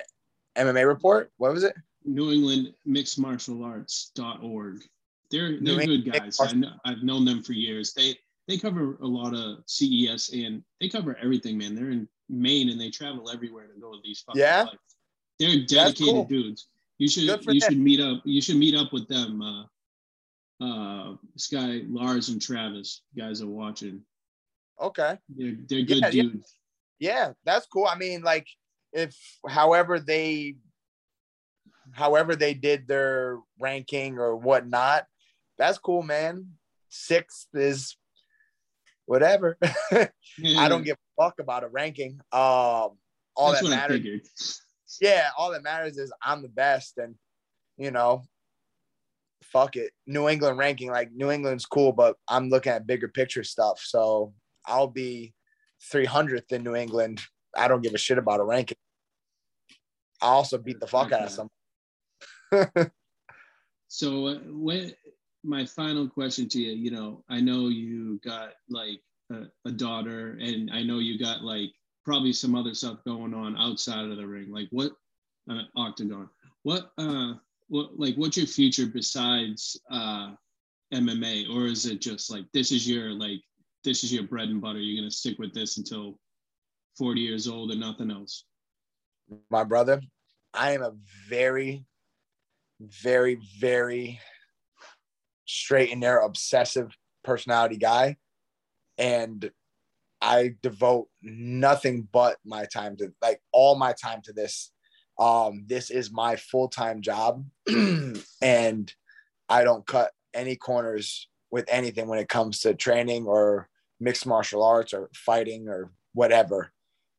[0.57, 1.31] MMA report.
[1.37, 1.75] What was it?
[2.03, 4.83] New England Mixed Martial Arts.org.
[5.31, 6.37] They're they're good guys.
[6.39, 7.93] I know, I've known them for years.
[7.93, 8.15] They
[8.47, 11.75] they cover a lot of CES and they cover everything, man.
[11.75, 14.65] They're in Maine and they travel everywhere to go to these fucking yeah.
[15.39, 16.25] They're dedicated cool.
[16.25, 16.67] dudes.
[16.97, 17.59] You should you them.
[17.59, 18.21] should meet up.
[18.23, 19.41] You should meet up with them.
[19.41, 19.63] Uh,
[20.61, 24.01] uh, this guy Lars and Travis, guys are watching.
[24.81, 25.17] Okay.
[25.29, 26.53] They're they're good yeah, dudes.
[26.99, 27.11] Yeah.
[27.11, 27.87] yeah, that's cool.
[27.87, 28.47] I mean, like
[28.93, 29.15] if
[29.47, 30.55] however they
[31.91, 35.05] however they did their ranking or whatnot.
[35.57, 36.53] That's cool, man.
[36.89, 37.95] Sixth is
[39.05, 39.57] whatever.
[39.91, 40.07] yeah.
[40.59, 42.19] I don't give a fuck about a ranking.
[42.31, 42.97] Um,
[43.37, 44.61] all That's that matters.
[45.01, 47.15] Yeah, all that matters is I'm the best, and
[47.77, 48.23] you know,
[49.55, 49.93] fuck it.
[50.05, 53.79] New England ranking, like New England's cool, but I'm looking at bigger picture stuff.
[53.81, 54.33] So
[54.65, 55.33] I'll be
[55.93, 57.21] 300th in New England.
[57.55, 58.75] I don't give a shit about a ranking.
[60.21, 61.15] I also beat the fuck okay.
[61.15, 61.49] out of some
[63.87, 64.93] so uh, when
[65.43, 68.99] my final question to you, you know, I know you got like
[69.31, 71.71] a, a, daughter, and I know you got like
[72.03, 74.51] probably some other stuff going on outside of the ring.
[74.51, 74.91] Like what
[75.49, 76.29] uh, octagon?
[76.63, 77.33] What uh,
[77.67, 80.33] what like what's your future besides uh,
[80.93, 83.41] MMA, or is it just like this is your like
[83.83, 84.79] this is your bread and butter?
[84.79, 86.19] You're gonna stick with this until
[86.97, 88.45] 40 years old and nothing else.
[89.49, 90.01] My brother,
[90.53, 90.93] I am a
[91.27, 91.85] very
[92.79, 94.19] very, very
[95.45, 96.91] straight and narrow, obsessive
[97.23, 98.17] personality guy.
[98.97, 99.49] And
[100.21, 104.71] I devote nothing but my time to like all my time to this.
[105.17, 107.45] Um, this is my full-time job
[108.41, 108.93] and
[109.47, 114.63] I don't cut any corners with anything when it comes to training or mixed martial
[114.63, 116.71] arts or fighting or whatever.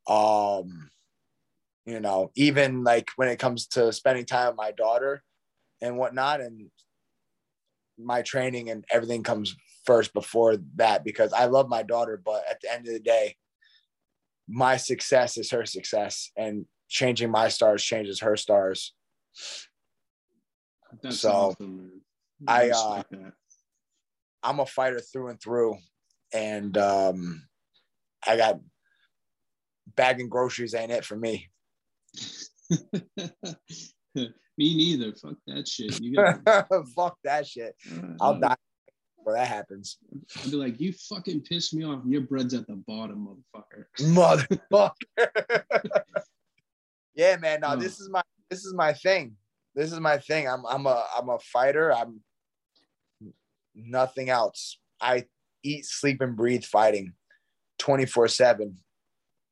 [0.07, 0.89] Um,
[1.85, 5.23] you know, even like when it comes to spending time with my daughter,
[5.81, 6.41] and whatnot.
[6.41, 6.69] And
[7.97, 12.61] my training and everything comes first before that because I love my daughter, but at
[12.61, 13.35] the end of the day,
[14.47, 18.93] my success is her success, and changing my stars changes her stars.
[21.01, 22.01] That's so awesome,
[22.47, 23.03] I, uh,
[24.43, 25.77] I'm a fighter through and through,
[26.33, 27.43] and um,
[28.25, 28.59] I got
[29.95, 31.49] bagging groceries ain't it for me.
[34.59, 35.13] Me neither.
[35.13, 36.01] Fuck that shit.
[36.01, 37.75] You got fuck that shit.
[37.91, 38.55] Uh, I'll die
[39.17, 39.97] before that happens.
[40.37, 42.01] I'll be like, you fucking piss me off.
[42.05, 43.85] Your bread's at the bottom, motherfucker.
[43.99, 44.91] Motherfucker.
[47.17, 47.61] yeah, man.
[47.61, 47.73] No, oh.
[47.73, 47.79] Hmm.
[47.79, 49.35] this is my this is my thing.
[49.75, 50.47] This is my thing.
[50.47, 51.93] I'm I'm a I'm a fighter.
[51.93, 52.21] I'm
[53.75, 54.79] nothing else.
[55.01, 55.25] I
[55.63, 57.13] eat, sleep, and breathe fighting
[57.79, 58.77] 24 7.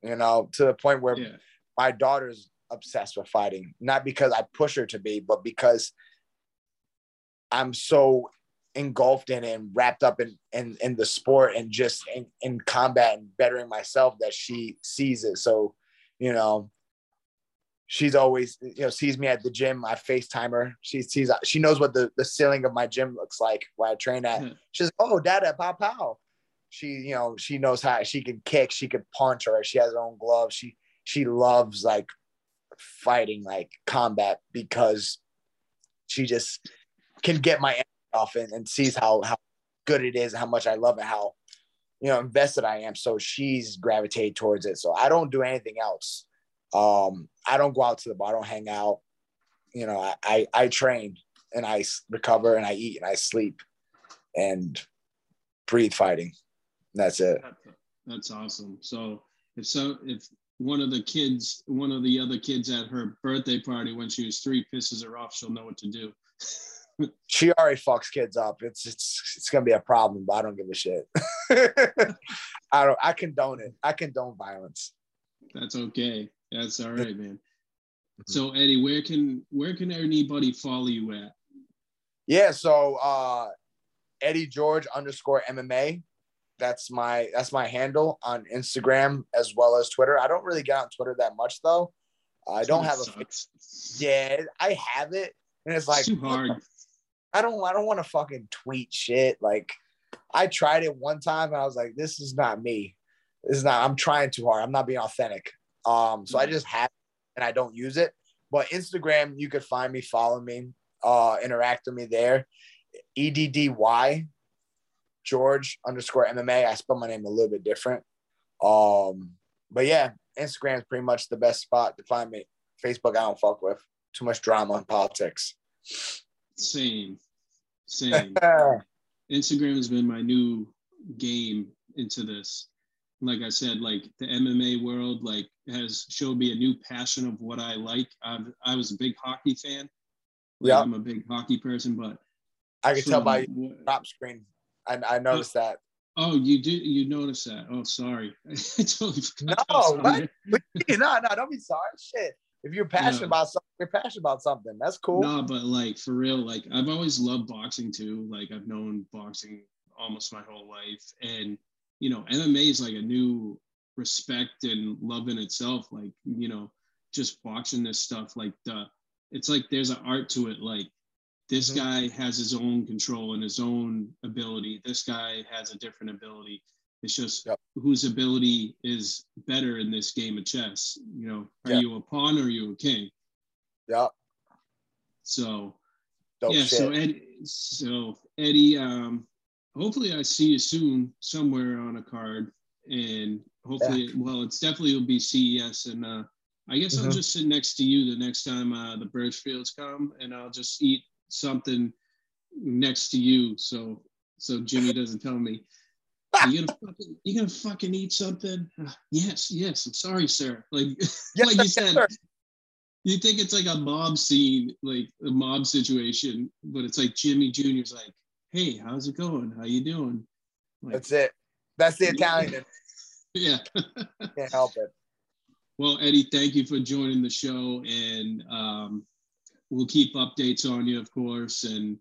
[0.03, 1.29] You know, to the point where yeah.
[1.77, 5.91] my daughter's obsessed with fighting, not because I push her to be, but because
[7.51, 8.29] I'm so
[8.75, 13.17] engulfed in and wrapped up in in, in the sport and just in, in combat
[13.17, 15.37] and bettering myself that she sees it.
[15.37, 15.73] So,
[16.19, 16.69] you know,
[17.87, 19.85] she's always you know sees me at the gym.
[19.85, 20.73] I FaceTime her.
[20.81, 23.95] She sees she knows what the, the ceiling of my gym looks like where I
[23.95, 24.41] train at.
[24.41, 24.49] Hmm.
[24.71, 26.17] She's oh dada pow pow.
[26.69, 29.93] She you know she knows how she can kick, she can punch, or she has
[29.93, 30.55] her own gloves.
[30.55, 32.07] She she loves like
[32.77, 35.19] fighting like combat because
[36.07, 36.67] she just
[37.21, 37.81] can get my
[38.13, 39.35] off and, and sees how how
[39.85, 41.33] good it is, how much I love it, how
[42.01, 42.95] you know invested I am.
[42.95, 44.77] So she's gravitated towards it.
[44.77, 46.25] So I don't do anything else.
[46.73, 48.99] Um, I don't go out to the bar, I don't hang out.
[49.73, 51.17] You know, I, I, I train
[51.53, 53.61] and I recover and I eat and I sleep
[54.35, 54.79] and
[55.67, 56.31] breathe fighting.
[56.93, 57.41] That's it.
[58.07, 58.77] That's awesome.
[58.81, 59.23] So
[59.57, 60.27] if so, if
[60.59, 64.25] one of the kids, one of the other kids at her birthday party when she
[64.25, 66.13] was three pisses her off, she'll know what to do.
[67.27, 68.61] she already fucks kids up.
[68.61, 71.07] It's it's it's gonna be a problem, but I don't give a shit.
[72.71, 72.99] I don't.
[73.03, 73.73] I condone it.
[73.83, 74.93] I condone violence.
[75.53, 76.29] That's okay.
[76.51, 77.39] That's all right, man.
[78.19, 78.31] Mm-hmm.
[78.31, 81.31] So Eddy, where can where can anybody follow you at?
[82.27, 83.49] Yeah, so uh
[84.21, 86.01] Eddy George underscore MMA.
[86.57, 90.19] That's my that's my handle on Instagram as well as Twitter.
[90.19, 91.91] I don't really get on Twitter that much though.
[92.47, 93.25] I don't have a
[93.97, 95.33] yeah, I have it,
[95.65, 96.51] and it's like it's too hard.
[97.33, 99.37] I don't I don't want to fucking tweet shit.
[99.41, 99.73] Like
[100.33, 102.95] I tried it one time and I was like, this is not me.
[103.43, 103.83] This is not.
[103.83, 104.63] I'm trying too hard.
[104.63, 105.51] I'm not being authentic.
[105.85, 106.89] Um, so I just have
[107.35, 108.13] and I don't use it.
[108.51, 110.69] But Instagram, you could find me, follow me,
[111.03, 112.47] uh, interact with me there.
[113.15, 114.27] E D D Y
[115.23, 116.65] George underscore MMA.
[116.65, 118.03] I spell my name a little bit different.
[118.63, 119.31] Um,
[119.71, 122.45] but yeah, Instagram is pretty much the best spot to find me.
[122.83, 123.81] Facebook, I don't fuck with
[124.13, 125.55] too much drama and politics.
[126.57, 127.17] Same,
[127.85, 128.33] same.
[129.31, 130.67] Instagram has been my new
[131.17, 132.67] game into this
[133.21, 137.39] like I said, like the MMA world, like has showed me a new passion of
[137.39, 138.09] what I like.
[138.23, 139.89] I've, I was a big hockey fan.
[140.59, 142.17] Like, yeah, I'm a big hockey person, but
[142.83, 144.41] I can tell by your top screen.
[144.87, 145.77] I, I noticed uh, that.
[146.17, 146.71] Oh, you do.
[146.71, 147.67] You noticed that?
[147.69, 148.33] Oh, sorry.
[148.49, 149.65] I totally forgot.
[149.69, 150.29] No, what?
[150.89, 151.81] no, no, don't be sorry.
[151.99, 152.35] Shit.
[152.63, 153.27] If you're passionate no.
[153.27, 154.77] about something, you're passionate about something.
[154.79, 155.21] That's cool.
[155.21, 158.27] No, but like for real, like I've always loved boxing too.
[158.29, 159.63] Like I've known boxing
[159.97, 161.57] almost my whole life, and
[161.99, 163.59] you know, MMA is like a new
[163.97, 165.87] respect and love in itself.
[165.91, 166.71] Like, you know,
[167.13, 168.85] just watching this stuff, like the,
[169.31, 170.59] it's like there's an art to it.
[170.59, 170.87] Like
[171.49, 171.79] this mm-hmm.
[171.79, 174.81] guy has his own control and his own ability.
[174.85, 176.61] This guy has a different ability.
[177.03, 177.59] It's just yep.
[177.75, 180.97] whose ability is better in this game of chess.
[181.15, 181.81] You know, are yep.
[181.81, 183.09] you a pawn or are you a king?
[183.87, 184.07] Yeah.
[185.23, 185.75] So,
[186.41, 186.63] Dope yeah.
[186.63, 186.79] Shit.
[186.79, 189.27] So Ed, so Eddy, um,
[189.75, 192.51] hopefully I see you soon somewhere on a card.
[192.89, 194.13] And hopefully, yeah.
[194.15, 195.87] well, it's definitely will be CES.
[195.87, 196.23] And uh,
[196.69, 197.05] I guess mm-hmm.
[197.05, 200.49] I'll just sit next to you the next time uh, the Burchfields come, and I'll
[200.49, 201.91] just eat something
[202.59, 204.01] next to you, so
[204.37, 205.63] so Jimmy doesn't tell me.
[206.47, 208.69] You gonna fucking you gonna fucking eat something?
[208.79, 209.85] Uh, yes, yes.
[209.85, 210.63] I'm sorry, sir.
[210.71, 212.17] Like yes, like you said, yes,
[213.03, 217.51] you think it's like a mob scene, like a mob situation, but it's like Jimmy
[217.51, 218.13] Jr.'s like,
[218.55, 219.53] hey, how's it going?
[219.57, 220.25] How you doing?
[220.81, 221.31] Like, That's it.
[221.77, 222.63] That's the Italian.
[223.33, 223.57] yeah.
[224.35, 224.93] Can't help it.
[225.77, 229.05] Well, Eddy, thank you for joining the show, and um,
[229.69, 231.97] we'll keep updates on you, of course, and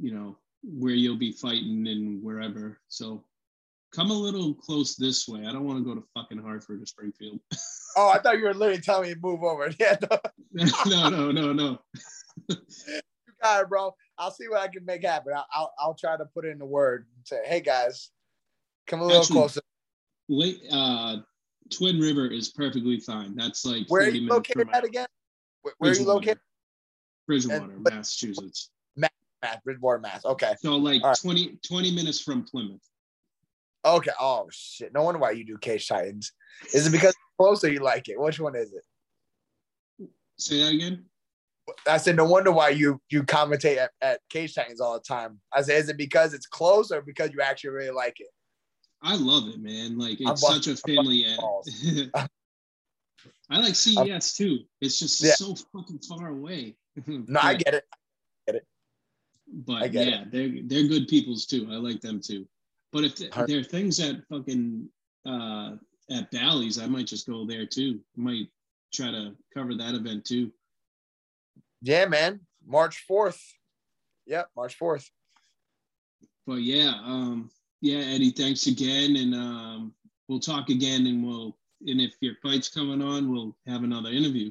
[0.00, 2.80] you know where you'll be fighting and wherever.
[2.88, 3.22] So
[3.94, 5.40] come a little close this way.
[5.40, 7.40] I don't want to go to fucking Hartford or Springfield.
[7.98, 9.70] oh, I thought you were literally telling me to move over.
[9.78, 9.96] Yeah.
[10.86, 11.52] No, no, no, no.
[11.52, 11.78] no.
[12.48, 12.56] you
[13.42, 13.94] got it, bro.
[14.18, 15.32] I'll see what I can make happen.
[15.34, 17.06] I'll, I'll, I'll try to put in the word.
[17.16, 18.10] and Say, hey guys,
[18.86, 19.60] come a little Actually, closer.
[20.28, 21.16] Late, uh,
[21.70, 23.34] Twin River is perfectly fine.
[23.34, 25.06] That's like where are you located at again?
[25.62, 26.38] Where, where are you located?
[27.26, 28.70] Bridgewater, and, Massachusetts.
[28.96, 29.10] Mass,
[29.42, 30.24] Mass, Bridgewater, Mass.
[30.24, 30.54] Okay.
[30.60, 31.16] So like right.
[31.16, 32.82] 20, 20 minutes from Plymouth.
[33.84, 34.12] Okay.
[34.20, 34.92] Oh shit!
[34.94, 36.32] No wonder why you do Cage Titans.
[36.72, 38.18] Is it because closer you like it?
[38.18, 40.08] Which one is it?
[40.38, 41.04] Say that again.
[41.88, 45.40] I said, no wonder why you you commentate at, at Cage Titans all the time.
[45.52, 48.28] I said, is it because it's close or because you actually really like it?
[49.02, 49.98] I love it, man.
[49.98, 51.26] Like it's such a family
[53.50, 54.60] I like CES too.
[54.80, 55.34] It's just yeah.
[55.34, 56.76] so fucking far away.
[57.06, 57.84] no, but, I get it.
[57.92, 58.66] I get it.
[59.46, 60.32] But get yeah, it.
[60.32, 61.68] they're they're good peoples too.
[61.70, 62.46] I like them too.
[62.92, 64.88] But if there are things at fucking
[65.26, 65.72] uh,
[66.10, 68.00] at Bally's, I might just go there too.
[68.16, 68.48] I might
[68.92, 70.50] try to cover that event too.
[71.84, 72.40] Yeah, man.
[72.66, 73.38] March 4th.
[74.26, 75.06] Yep, March 4th.
[76.46, 77.50] but yeah, um,
[77.82, 79.94] yeah, Eddy, thanks again, and um,
[80.26, 81.54] we'll talk again, and we'll
[81.86, 84.50] and if your fight's coming on, we'll have another interview.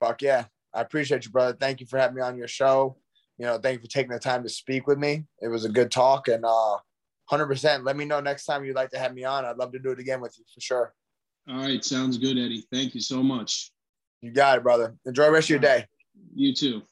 [0.00, 0.46] Fuck yeah.
[0.74, 1.56] I appreciate you, brother.
[1.58, 2.96] Thank you for having me on your show.
[3.38, 5.24] You know, thank you for taking the time to speak with me.
[5.40, 6.78] It was a good talk and uh
[7.30, 7.84] 100%.
[7.84, 9.44] Let me know next time you'd like to have me on.
[9.44, 10.94] I'd love to do it again with you for sure.
[11.48, 11.84] All right.
[11.84, 12.64] Sounds good, Eddy.
[12.72, 13.70] Thank you so much.
[14.20, 14.96] You got it, brother.
[15.06, 15.86] Enjoy the rest of your day.
[16.34, 16.82] You too.